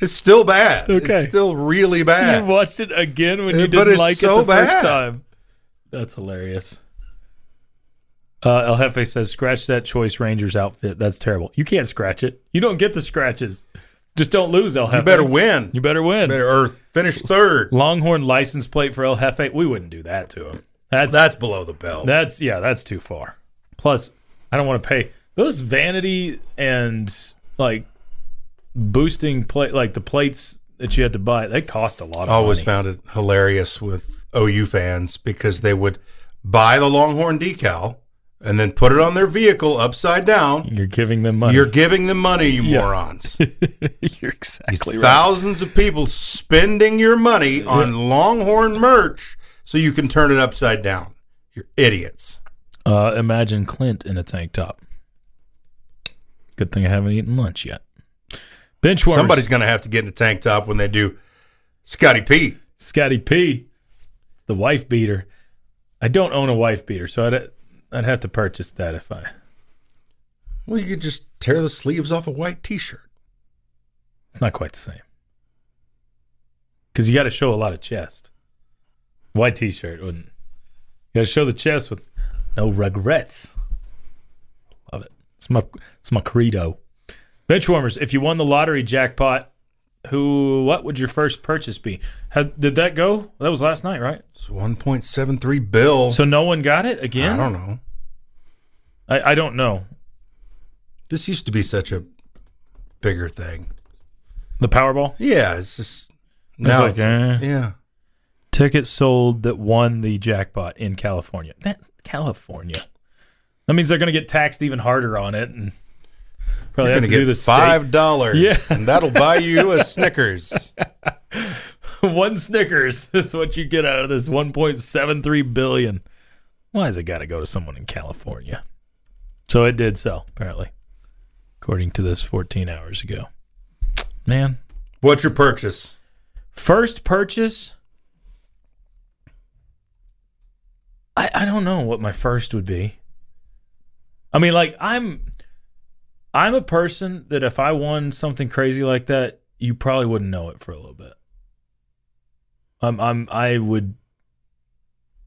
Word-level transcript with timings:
It's 0.00 0.12
still 0.12 0.44
bad. 0.44 0.88
Okay. 0.90 1.20
It's 1.20 1.28
still 1.30 1.56
really 1.56 2.02
bad. 2.02 2.42
You 2.42 2.46
watched 2.50 2.80
it 2.80 2.92
again 2.98 3.44
when 3.44 3.58
you 3.58 3.66
didn't 3.66 3.96
like 3.96 4.16
so 4.16 4.40
it 4.40 4.44
the 4.46 4.52
first 4.52 4.70
bad. 4.70 4.82
time. 4.82 5.24
That's 5.90 6.14
hilarious. 6.14 6.78
Uh, 8.44 8.58
El 8.58 8.76
Jefe 8.76 9.08
says, 9.08 9.30
"Scratch 9.30 9.66
that 9.68 9.84
Chois 9.84 10.20
Rangers 10.20 10.54
outfit. 10.54 10.98
That's 10.98 11.18
terrible. 11.18 11.50
You 11.54 11.64
can't 11.64 11.86
scratch 11.86 12.22
it. 12.22 12.42
You 12.52 12.60
don't 12.60 12.76
get 12.76 12.92
the 12.92 13.00
scratches. 13.00 13.66
Just 14.16 14.30
don't 14.30 14.50
lose, 14.50 14.76
El 14.76 14.86
Jefe. 14.86 14.96
You 14.96 15.02
better 15.02 15.24
win. 15.24 15.70
You 15.74 15.80
better 15.80 16.02
win. 16.02 16.28
better 16.30 16.48
or 16.48 16.68
finish 16.94 17.20
third. 17.20 17.70
Longhorn 17.72 18.24
license 18.24 18.66
plate 18.66 18.94
for 18.94 19.04
El 19.04 19.16
Jefe. 19.16 19.52
We 19.52 19.66
wouldn't 19.66 19.90
do 19.90 20.02
that 20.04 20.30
to 20.30 20.48
him. 20.50 20.62
That's 20.90 21.12
That's 21.12 21.34
below 21.34 21.64
the 21.64 21.72
belt. 21.74 22.06
that's 22.06 22.40
yeah. 22.40 22.60
That's 22.60 22.82
too 22.84 23.00
far. 23.00 23.38
Plus, 23.76 24.12
I 24.50 24.56
don't 24.56 24.66
want 24.66 24.82
to 24.82 24.88
pay 24.88 25.10
those 25.34 25.60
vanity 25.60 26.40
and 26.56 27.14
like 27.58 27.86
boosting 28.74 29.44
plate 29.44 29.72
like 29.74 29.94
the 29.94 30.00
plates 30.00 30.60
that 30.78 30.96
you 30.96 31.02
had 31.02 31.12
to 31.14 31.18
buy. 31.18 31.46
They 31.46 31.62
cost 31.62 32.00
a 32.00 32.04
lot 32.04 32.24
of 32.24 32.28
I 32.30 32.32
always 32.34 32.58
money. 32.58 32.64
found 32.64 32.86
it 32.86 33.00
hilarious 33.12 33.80
with 33.80 34.24
OU 34.36 34.66
fans 34.66 35.16
because 35.16 35.60
they 35.62 35.74
would 35.74 35.98
buy 36.44 36.78
the 36.78 36.88
Longhorn 36.88 37.38
decal 37.38 37.96
and 38.40 38.60
then 38.60 38.72
put 38.72 38.92
it 38.92 38.98
on 39.00 39.14
their 39.14 39.26
vehicle 39.26 39.78
upside 39.78 40.24
down. 40.24 40.68
You're 40.68 40.86
giving 40.86 41.22
them 41.22 41.38
money. 41.38 41.54
You're 41.54 41.66
giving 41.66 42.06
them 42.06 42.18
money, 42.18 42.48
you 42.48 42.62
Yeah. 42.62 42.80
morons. 42.80 43.36
You're 44.20 44.30
exactly 44.32 44.96
right. 44.96 45.02
Thousands 45.02 45.62
of 45.62 45.74
people 45.74 46.06
spending 46.06 46.98
your 46.98 47.16
money 47.16 47.62
on 47.64 48.08
Longhorn 48.08 48.78
merch 48.78 49.36
so 49.64 49.78
you 49.78 49.92
can 49.92 50.06
turn 50.08 50.30
it 50.30 50.38
upside 50.38 50.82
down. 50.82 51.14
You're 51.54 51.66
idiots. 51.76 52.40
Uh, 52.84 53.14
imagine 53.16 53.64
Clint 53.64 54.04
in 54.04 54.16
a 54.16 54.22
tank 54.22 54.52
top. 54.52 54.80
Good 56.56 56.72
thing 56.72 56.86
I 56.86 56.88
haven't 56.88 57.12
eaten 57.12 57.36
lunch 57.36 57.64
yet. 57.64 57.82
Benchwarmers. 58.82 59.14
Somebody's 59.14 59.48
going 59.48 59.60
to 59.62 59.66
have 59.66 59.80
to 59.82 59.88
get 59.88 60.04
in 60.04 60.08
a 60.08 60.12
tank 60.12 60.42
top 60.42 60.66
when 60.66 60.76
they 60.76 60.88
do 60.88 61.18
Scotty 61.84 62.22
P. 62.22 62.56
Scotty 62.76 63.18
P. 63.18 63.66
The 64.46 64.54
wife 64.54 64.88
beater. 64.88 65.26
I 66.00 66.08
don't 66.08 66.32
own 66.32 66.48
a 66.48 66.54
wife 66.54 66.86
beater, 66.86 67.08
so 67.08 67.26
I'd 67.26 67.48
I'd 67.96 68.04
have 68.04 68.20
to 68.20 68.28
purchase 68.28 68.70
that 68.72 68.94
if 68.94 69.10
I. 69.10 69.24
Well, 70.66 70.78
you 70.78 70.86
could 70.86 71.00
just 71.00 71.24
tear 71.40 71.62
the 71.62 71.70
sleeves 71.70 72.12
off 72.12 72.26
a 72.26 72.30
white 72.30 72.62
T-shirt. 72.62 73.08
It's 74.30 74.40
not 74.40 74.52
quite 74.52 74.72
the 74.72 74.78
same. 74.78 75.00
Because 76.92 77.08
you 77.08 77.14
got 77.14 77.22
to 77.22 77.30
show 77.30 77.54
a 77.54 77.56
lot 77.56 77.72
of 77.72 77.80
chest. 77.80 78.30
White 79.32 79.56
T-shirt 79.56 80.02
wouldn't. 80.02 80.26
You 80.26 81.20
got 81.20 81.20
to 81.20 81.26
show 81.26 81.46
the 81.46 81.54
chest 81.54 81.88
with 81.88 82.06
no 82.54 82.68
regrets. 82.68 83.54
Love 84.92 85.02
it. 85.02 85.12
It's 85.38 85.48
my 85.48 85.62
it's 85.98 86.12
my 86.12 86.20
credo. 86.20 86.78
Benchwarmers, 87.48 87.96
if 88.00 88.12
you 88.12 88.20
won 88.20 88.36
the 88.36 88.44
lottery 88.44 88.82
jackpot, 88.82 89.52
who 90.08 90.64
what 90.64 90.84
would 90.84 90.98
your 90.98 91.08
first 91.08 91.42
purchase 91.42 91.78
be? 91.78 92.00
How, 92.30 92.42
did 92.42 92.74
that 92.74 92.94
go? 92.94 93.32
That 93.38 93.50
was 93.50 93.62
last 93.62 93.84
night, 93.84 94.00
right? 94.00 94.22
It's 94.32 94.48
1.73 94.48 95.70
bill. 95.70 96.10
So 96.10 96.24
no 96.24 96.42
one 96.42 96.60
got 96.60 96.84
it 96.84 97.02
again. 97.02 97.40
I 97.40 97.42
don't 97.42 97.52
know. 97.52 97.80
I, 99.08 99.32
I 99.32 99.34
don't 99.34 99.56
know. 99.56 99.84
This 101.08 101.28
used 101.28 101.46
to 101.46 101.52
be 101.52 101.62
such 101.62 101.92
a 101.92 102.04
bigger 103.00 103.28
thing. 103.28 103.70
The 104.58 104.68
Powerball 104.68 105.14
Yeah, 105.18 105.56
it's 105.58 105.76
just 105.76 106.10
now 106.58 106.80
like, 106.82 106.90
it's, 106.92 106.98
eh. 107.00 107.38
yeah. 107.42 107.72
tickets 108.50 108.88
sold 108.90 109.42
that 109.44 109.58
won 109.58 110.00
the 110.00 110.18
jackpot 110.18 110.78
in 110.78 110.96
California. 110.96 111.52
That 111.62 111.80
California. 112.04 112.80
That 113.66 113.74
means 113.74 113.88
they're 113.88 113.98
going 113.98 114.12
to 114.12 114.18
get 114.18 114.28
taxed 114.28 114.62
even 114.62 114.78
harder 114.78 115.18
on 115.18 115.34
it, 115.34 115.50
and 115.50 115.72
probably 116.72 116.92
You're 116.92 117.00
have 117.00 117.04
to 117.04 117.10
do 117.10 117.24
get 117.24 117.26
the 117.26 117.34
five 117.34 117.90
dollars, 117.90 118.38
Yeah. 118.38 118.56
and 118.70 118.86
that'll 118.86 119.10
buy 119.10 119.36
you 119.36 119.72
a 119.72 119.84
Snickers. 119.84 120.72
one 122.00 122.36
Snickers 122.36 123.08
is 123.12 123.34
what 123.34 123.56
you 123.56 123.64
get 123.64 123.84
out 123.84 124.04
of 124.04 124.08
this 124.08 124.28
1.73 124.28 125.52
billion. 125.54 126.00
Why 126.72 126.86
has 126.86 126.96
it 126.96 127.02
got 127.04 127.18
to 127.18 127.26
go 127.26 127.40
to 127.40 127.46
someone 127.46 127.76
in 127.76 127.86
California? 127.86 128.64
So 129.48 129.64
it 129.64 129.76
did 129.76 129.96
sell, 129.96 130.26
apparently, 130.28 130.70
according 131.60 131.92
to 131.92 132.02
this 132.02 132.22
14 132.22 132.68
hours 132.68 133.02
ago. 133.02 133.26
Man, 134.26 134.58
What's 135.00 135.22
your 135.22 135.32
purchase? 135.32 135.98
First 136.50 137.04
purchase. 137.04 137.74
I 141.16 141.30
I 141.34 141.44
don't 141.44 141.64
know 141.64 141.80
what 141.80 142.00
my 142.00 142.12
first 142.12 142.54
would 142.54 142.64
be. 142.64 142.98
I 144.32 144.38
mean, 144.38 144.52
like 144.52 144.76
I'm 144.80 145.26
I'm 146.34 146.54
a 146.54 146.62
person 146.62 147.26
that 147.28 147.42
if 147.42 147.58
I 147.58 147.72
won 147.72 148.10
something 148.10 148.48
crazy 148.48 148.82
like 148.82 149.06
that, 149.06 149.40
you 149.58 149.74
probably 149.74 150.06
wouldn't 150.06 150.30
know 150.30 150.48
it 150.48 150.60
for 150.60 150.72
a 150.72 150.76
little 150.76 150.94
bit. 150.94 151.14
I'm 152.80 152.98
I'm 153.00 153.28
I 153.30 153.58
would 153.58 153.94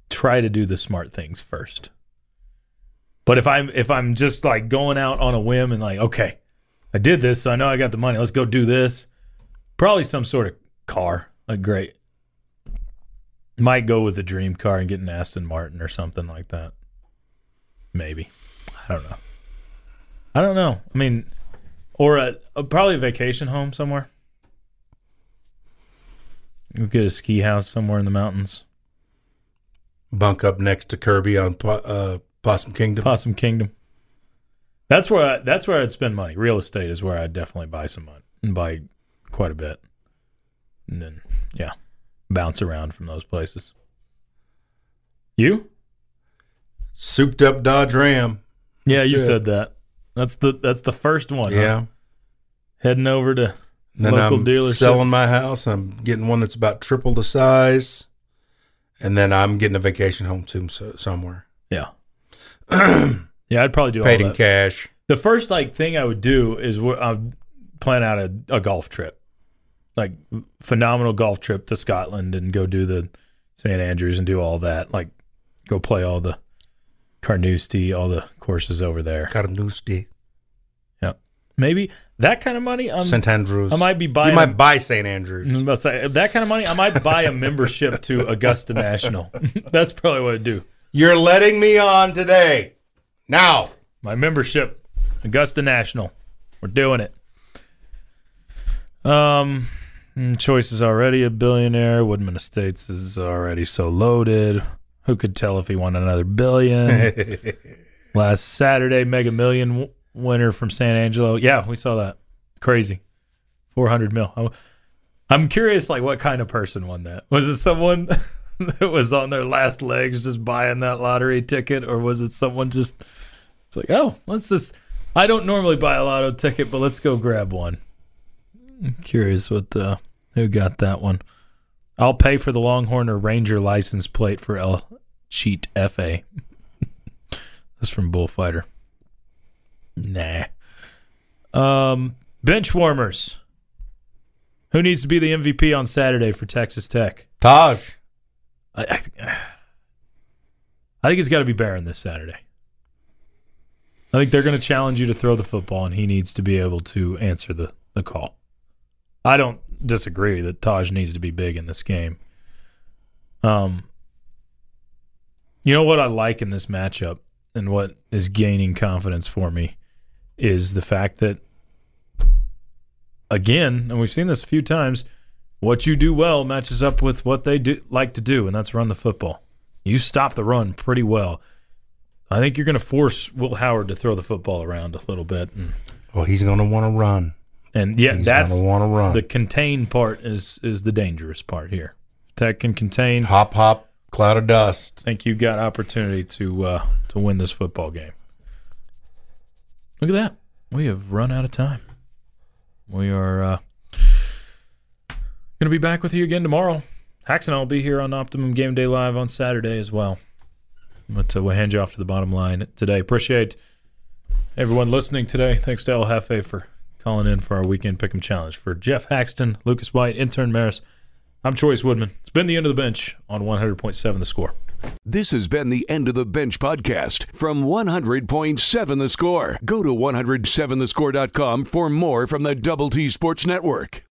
try 0.10 0.42
to 0.42 0.50
do 0.50 0.66
the 0.66 0.78
smart 0.78 1.12
things 1.14 1.42
first. 1.42 1.90
But 3.30 3.38
if 3.38 3.46
I'm 3.46 3.70
if 3.76 3.92
I'm 3.92 4.16
just 4.16 4.44
like 4.44 4.70
going 4.70 4.98
out 4.98 5.20
on 5.20 5.36
a 5.36 5.40
whim 5.40 5.72
and 5.72 5.80
like, 5.80 6.00
okay, 6.00 6.40
I 6.92 6.98
did 6.98 7.22
this, 7.22 7.44
so 7.44 7.52
I 7.52 7.58
know 7.58 7.68
I 7.68 7.78
got 7.78 7.92
the 7.92 7.98
money. 8.00 8.18
Let's 8.18 8.32
go 8.32 8.44
do 8.44 8.66
this. 8.66 9.06
Probably 9.78 10.04
some 10.04 10.26
sort 10.26 10.48
of 10.48 10.56
car. 10.88 11.30
Like 11.48 11.62
great. 11.62 11.94
Might 13.56 13.86
go 13.86 14.02
with 14.02 14.18
a 14.18 14.24
dream 14.24 14.56
car 14.56 14.80
and 14.80 14.90
get 14.90 15.00
an 15.00 15.10
Aston 15.10 15.46
Martin 15.46 15.80
or 15.80 15.88
something 15.88 16.26
like 16.26 16.48
that. 16.48 16.74
Maybe. 17.94 18.32
I 18.90 18.96
don't 18.96 19.08
know. 19.08 19.18
I 20.34 20.42
don't 20.42 20.56
know. 20.56 20.82
I 20.92 20.98
mean, 20.98 21.26
or 21.94 22.18
a, 22.18 22.38
a 22.56 22.64
probably 22.64 22.96
a 22.96 22.98
vacation 22.98 23.50
home 23.50 23.74
somewhere. 23.74 24.10
Go 26.76 26.88
get 26.88 27.06
a 27.06 27.12
ski 27.12 27.42
house 27.42 27.68
somewhere 27.68 28.00
in 28.00 28.06
the 28.06 28.12
mountains. 28.12 28.64
Bunk 30.12 30.44
up 30.44 30.60
next 30.60 30.90
to 30.90 30.98
Kirby 30.98 31.38
on 31.38 31.56
uh, 31.64 32.18
Possum 32.42 32.74
Kingdom. 32.74 33.04
Possum 33.04 33.34
Kingdom. 33.34 33.72
That's 34.88 35.10
where 35.12 35.36
I, 35.36 35.38
that's 35.40 35.68
where 35.68 35.82
I'd 35.82 35.92
spend 35.92 36.16
money. 36.16 36.36
Real 36.36 36.58
estate 36.58 36.90
is 36.90 37.04
where 37.04 37.18
I'd 37.20 37.34
definitely 37.34 37.68
buy 37.68 37.86
some 37.88 38.06
money 38.06 38.24
and 38.42 38.56
buy 38.56 38.82
quite 39.32 39.52
a 39.52 39.56
bit. 39.56 39.80
and 40.90 41.02
then 41.02 41.22
yeah, 41.54 41.72
bounce 42.30 42.62
around 42.62 42.94
from 42.96 43.06
those 43.06 43.24
places. 43.24 43.74
You? 45.38 45.70
Souped 46.92 47.42
up 47.42 47.64
Dodge 47.64 47.94
Ram. 47.94 48.42
Yeah, 48.86 49.00
That's 49.00 49.12
you 49.12 49.18
it. 49.18 49.22
said 49.22 49.46
that. 49.46 49.74
That's 50.16 50.36
the 50.38 50.54
that's 50.54 50.82
the 50.82 50.92
first 50.94 51.32
one. 51.32 51.54
huh? 51.54 51.60
Yeah. 51.60 51.86
Heading 52.80 53.08
over 53.08 53.36
to 53.36 53.56
then 53.96 54.14
Local 54.14 54.40
I'm 54.40 54.46
dealership. 54.46 54.78
selling 54.78 55.10
my 55.10 55.28
house. 55.28 55.68
I'm 55.68 55.92
getting 56.04 56.28
one 56.28 56.40
that's 56.40 56.56
about 56.56 56.82
triple 56.82 57.14
the 57.14 57.24
size. 57.24 58.08
And 59.02 59.18
then 59.18 59.32
I'm 59.32 59.58
getting 59.58 59.76
a 59.76 59.80
vacation 59.80 60.26
home 60.26 60.44
too 60.44 60.68
somewhere. 60.98 61.46
yeah. 61.70 61.90
yeah, 63.50 63.64
I'd 63.64 63.74
probably 63.74 63.92
do 63.92 64.04
Paid 64.04 64.22
in 64.22 64.34
cash. 64.34 64.88
The 65.08 65.18
first 65.18 65.50
like 65.50 65.74
thing 65.74 65.98
I 65.98 66.04
would 66.04 66.22
do 66.22 66.58
is 66.58 66.80
I'd 66.80 67.34
plan 67.80 68.04
out 68.04 68.20
a, 68.20 68.32
a 68.50 68.60
golf 68.60 68.90
trip, 68.90 69.20
like 69.96 70.14
phenomenal 70.62 71.14
golf 71.14 71.40
trip 71.40 71.66
to 71.68 71.76
Scotland 71.76 72.36
and 72.36 72.54
go 72.54 72.66
do 72.66 72.86
the 72.86 73.10
St 73.58 73.82
Andrews 73.82 74.18
and 74.18 74.28
do 74.28 74.40
all 74.40 74.60
that. 74.60 74.94
Like 74.94 75.10
go 75.68 75.80
play 75.80 76.04
all 76.04 76.22
the 76.22 76.38
Carnoustie, 77.22 77.92
all 77.92 78.08
the 78.08 78.26
courses 78.40 78.82
over 78.82 79.02
there. 79.02 79.30
Got 79.34 79.46
a 79.46 79.52
new 79.52 79.70
day. 79.70 80.08
Yeah, 81.02 81.14
maybe 81.58 81.92
that 82.20 82.42
kind 82.42 82.56
of 82.56 82.64
money. 82.64 82.92
Um, 82.92 83.00
I'm, 83.00 83.06
St. 83.06 83.28
Andrews. 83.28 83.74
I 83.74 83.78
might 83.78 83.98
be 83.98 84.08
buying. 84.08 84.30
You 84.30 84.36
might 84.36 84.58
buy 84.58 84.78
St. 84.78 85.08
Andrews. 85.08 85.50
I 85.50 85.54
was 85.54 85.62
about 85.64 85.76
to 85.76 85.82
say, 85.82 86.08
that 86.08 86.32
kind 86.32 86.44
of 86.44 86.50
money, 86.50 86.68
I 86.68 86.74
might 86.74 87.02
buy 87.02 87.24
a 87.24 87.32
membership 87.32 88.02
to 88.04 88.28
Augusta 88.28 88.74
National. 88.74 89.32
That's 89.72 89.92
probably 89.92 90.22
what 90.22 90.36
I'd 90.36 90.44
do. 90.44 90.64
You're 90.92 91.18
letting 91.18 91.60
me 91.60 91.78
on 91.78 92.14
today. 92.14 92.74
Now. 93.28 93.70
My 94.02 94.16
membership, 94.16 94.88
Augusta 95.26 95.62
National. 95.62 96.14
We're 96.62 96.70
doing 96.70 97.02
it. 97.02 97.14
Um, 99.04 99.68
mm, 100.16 100.38
Chois 100.38 100.72
is 100.72 100.82
already 100.82 101.24
a 101.24 101.30
billionaire. 101.30 102.06
Woodman 102.06 102.38
Estates 102.38 102.90
is 102.90 103.20
already 103.20 103.66
so 103.66 103.90
loaded. 103.90 104.64
Who 105.04 105.18
could 105.18 105.36
tell 105.36 105.60
if 105.60 105.68
he 105.68 105.76
won 105.76 105.98
another 105.98 106.24
billion? 106.24 107.38
Last 108.16 108.42
Saturday, 108.46 109.04
Mega 109.04 109.32
Million 109.32 109.70
w- 109.70 109.90
winner 110.14 110.52
from 110.54 110.70
San 110.70 110.96
Angelo. 110.96 111.36
Yeah, 111.36 111.68
we 111.68 111.76
saw 111.76 111.96
that. 111.96 112.18
Crazy, 112.62 113.02
four 113.76 113.90
hundred 113.90 114.14
mil. 114.14 114.32
I'm- 114.38 114.50
I'm 115.32 115.48
curious, 115.48 115.90
like, 115.92 116.02
what 116.02 116.20
kind 116.20 116.42
of 116.42 116.48
person 116.48 116.88
won 116.88 117.04
that? 117.04 117.26
Was 117.30 117.48
it 117.48 117.58
someone 117.58 118.08
that 118.80 118.90
was 118.90 119.14
on 119.14 119.30
their 119.30 119.44
last 119.44 119.82
legs 119.82 120.24
just 120.24 120.44
buying 120.44 120.82
that 120.82 121.00
lottery 121.00 121.42
ticket, 121.42 121.86
or 121.86 121.98
was 121.98 122.20
it 122.20 122.34
someone 122.34 122.70
just? 122.70 122.94
It's 123.68 123.78
like, 123.78 123.90
oh, 123.90 124.16
let's 124.28 124.50
just. 124.50 124.76
I 125.16 125.28
don't 125.28 125.46
normally 125.46 125.78
buy 125.78 125.96
a 125.96 126.04
lotto 126.04 126.32
ticket, 126.32 126.70
but 126.70 126.80
let's 126.80 127.00
go 127.00 127.18
grab 127.18 127.54
one. 127.54 127.78
I'm 128.84 128.98
curious 129.02 129.50
what 129.50 129.74
uh, 129.76 129.98
who 130.34 130.48
got 130.48 130.80
that 130.80 131.02
one. 131.02 131.22
I'll 131.98 132.14
pay 132.14 132.38
for 132.38 132.52
the 132.52 132.60
Longhorn 132.60 133.10
or 133.10 133.18
Ranger 133.18 133.60
license 133.60 134.08
plate 134.08 134.40
for 134.40 134.58
El 134.58 134.88
Cheat 135.30 135.68
FA. 135.76 136.22
That's 137.32 137.90
from 137.90 138.12
Bullfighter. 138.12 138.66
Nah. 139.96 140.46
Um, 141.54 142.16
bench 142.44 142.76
warmers. 142.76 143.38
Who 144.72 144.82
needs 144.84 145.02
to 145.02 145.08
be 145.08 145.20
the 145.20 145.32
MVP 145.32 145.78
on 145.78 145.86
Saturday 145.86 146.32
for 146.32 146.46
Texas 146.46 146.88
Tech? 146.88 147.26
Tahj. 147.42 147.96
I, 148.76 148.84
I, 148.84 149.38
I 151.04 151.08
think 151.10 151.20
it's 151.20 151.30
got 151.30 151.40
to 151.40 151.46
be 151.46 151.54
Behren 151.54 151.86
this 151.86 151.98
Saturday. 151.98 152.38
I 154.14 154.18
think 154.18 154.32
they're 154.32 154.44
going 154.44 154.58
to 154.58 154.62
challenge 154.62 155.00
you 155.00 155.06
to 155.08 155.14
throw 155.14 155.36
the 155.36 155.44
football, 155.44 155.86
and 155.86 155.94
he 155.94 156.08
needs 156.08 156.34
to 156.34 156.42
be 156.42 156.58
able 156.58 156.80
to 156.80 157.18
answer 157.20 157.54
the, 157.54 157.74
the 157.94 158.04
call. 158.04 158.38
I 159.24 159.38
don't 159.38 159.60
disagree 159.86 160.42
that 160.42 160.62
Tahj 160.62 160.92
needs 160.92 161.14
to 161.14 161.20
be 161.20 161.32
big 161.32 161.56
in 161.56 161.68
this 161.68 161.84
game. 161.84 162.18
Um, 163.44 163.84
you 165.64 165.74
know 165.74 165.84
what 165.84 166.00
I 166.00 166.06
like 166.06 166.42
in 166.42 166.50
this 166.50 166.66
matchup, 166.66 167.20
and 167.54 167.70
what 167.70 167.98
is 168.12 168.30
gaining 168.30 168.74
confidence 168.74 169.28
for 169.28 169.52
me, 169.52 169.76
is 170.38 170.74
the 170.74 170.82
fact 170.82 171.20
that, 171.20 171.38
again, 173.30 173.88
and 173.90 174.00
we've 174.00 174.10
seen 174.10 174.28
this 174.28 174.44
a 174.44 174.48
few 174.48 174.62
times, 174.62 175.06
what 175.60 175.86
you 175.86 175.96
do 175.96 176.14
well 176.14 176.44
matches 176.44 176.82
up 176.84 177.02
with 177.02 177.26
what 177.26 177.44
they 177.44 177.58
do 177.58 177.82
like 177.90 178.14
to 178.14 178.22
do, 178.22 178.46
and 178.48 178.56
that's 178.56 178.74
run 178.74 178.88
the 178.88 178.96
football. 178.96 179.44
You 179.84 179.98
stop 179.98 180.36
the 180.36 180.44
run 180.44 180.74
pretty 180.74 181.04
well. 181.04 181.42
I 182.32 182.40
think 182.40 182.58
you're 182.58 182.66
going 182.66 182.78
to 182.78 182.80
force 182.80 183.32
Will 183.34 183.56
Howard 183.56 183.88
to 183.88 183.96
throw 183.96 184.14
the 184.16 184.22
football 184.22 184.62
around 184.64 184.96
a 184.96 185.00
little 185.08 185.24
bit, 185.26 185.52
and, 185.56 185.74
Well, 186.14 186.26
he's 186.26 186.44
going 186.44 186.60
to 186.60 186.64
want 186.66 186.86
to 186.94 186.98
run. 186.98 187.34
and 187.74 188.00
yeah, 188.00 188.14
He's 188.16 188.26
that's 188.26 188.54
want 188.54 188.84
to 188.84 188.88
run. 188.88 189.14
the 189.14 189.24
contain 189.24 189.86
part 189.88 190.22
is 190.22 190.60
is 190.64 190.84
the 190.84 190.92
dangerous 190.92 191.42
part 191.42 191.72
here. 191.72 191.96
Tech 192.36 192.60
can 192.60 192.74
contain. 192.74 193.24
hop, 193.24 193.54
hop, 193.56 193.90
cloud 194.12 194.38
of 194.38 194.48
dust. 194.48 195.02
I 195.02 195.12
think 195.12 195.26
you've 195.26 195.40
got 195.40 195.60
opportunity 195.60 196.24
to 196.24 196.66
uh, 196.66 196.86
to 197.10 197.20
win 197.20 197.38
this 197.40 197.52
football 197.52 197.90
game. 197.90 198.12
Look 200.02 200.10
at 200.12 200.14
that. 200.14 200.36
We 200.72 200.86
have 200.86 201.12
run 201.12 201.32
out 201.32 201.46
of 201.46 201.52
time. 201.52 201.82
We 202.88 203.10
are 203.10 203.44
uh, 203.44 203.58
going 205.60 205.70
to 205.70 205.78
be 205.78 205.78
back 205.78 206.02
with 206.04 206.14
you 206.14 206.24
again 206.24 206.42
tomorrow. 206.42 206.82
Hax 207.26 207.50
and 207.50 207.54
I 207.54 207.58
will 207.58 207.66
be 207.66 207.82
here 207.82 208.00
on 208.00 208.14
Optimum 208.14 208.54
Game 208.54 208.76
Day 208.76 208.88
Live 208.88 209.18
on 209.18 209.28
Saturday 209.28 209.78
as 209.78 209.92
well. 209.92 210.18
But 211.10 211.36
uh, 211.36 211.44
we'll 211.44 211.56
hand 211.56 211.74
you 211.74 211.82
off 211.82 211.92
to 211.92 211.98
the 211.98 212.06
bottom 212.06 212.32
line 212.32 212.66
today. 212.78 212.98
Appreciate 212.98 213.58
everyone 214.56 214.90
listening 214.90 215.26
today. 215.26 215.56
Thanks 215.56 215.84
to 215.86 215.92
El 215.92 216.06
Jefe 216.06 216.46
for 216.46 216.68
calling 216.98 217.28
in 217.28 217.42
for 217.42 217.58
our 217.58 217.68
weekend 217.68 218.00
pick'em 218.00 218.22
challenge. 218.22 218.56
For 218.56 218.74
Geoff 218.74 219.08
Haxton, 219.10 219.58
Lucas 219.66 219.94
White, 219.94 220.16
intern 220.16 220.54
Maris, 220.54 220.80
I'm 221.44 221.56
Chois 221.56 221.84
Woodman. 221.84 222.12
It's 222.22 222.30
been 222.30 222.48
the 222.48 222.56
end 222.56 222.66
of 222.66 222.74
the 222.74 222.82
bench 222.82 223.18
on 223.28 223.42
100.7 223.42 224.20
The 224.20 224.26
Score. 224.26 224.54
This 225.06 225.32
has 225.32 225.50
been 225.50 225.68
the 225.68 225.86
End 225.90 226.08
of 226.08 226.16
the 226.16 226.26
Bench 226.26 226.58
podcast 226.58 227.26
from 227.36 227.66
100.7 227.66 229.00
The 229.00 229.10
Score. 229.10 229.60
Go 229.66 229.84
to 229.84 229.90
107thescore.com 229.90 231.66
for 231.66 231.90
more 231.90 232.28
from 232.28 232.44
the 232.44 232.56
Double 232.56 232.90
T 232.90 233.10
Sports 233.10 233.46
Network. 233.46 234.06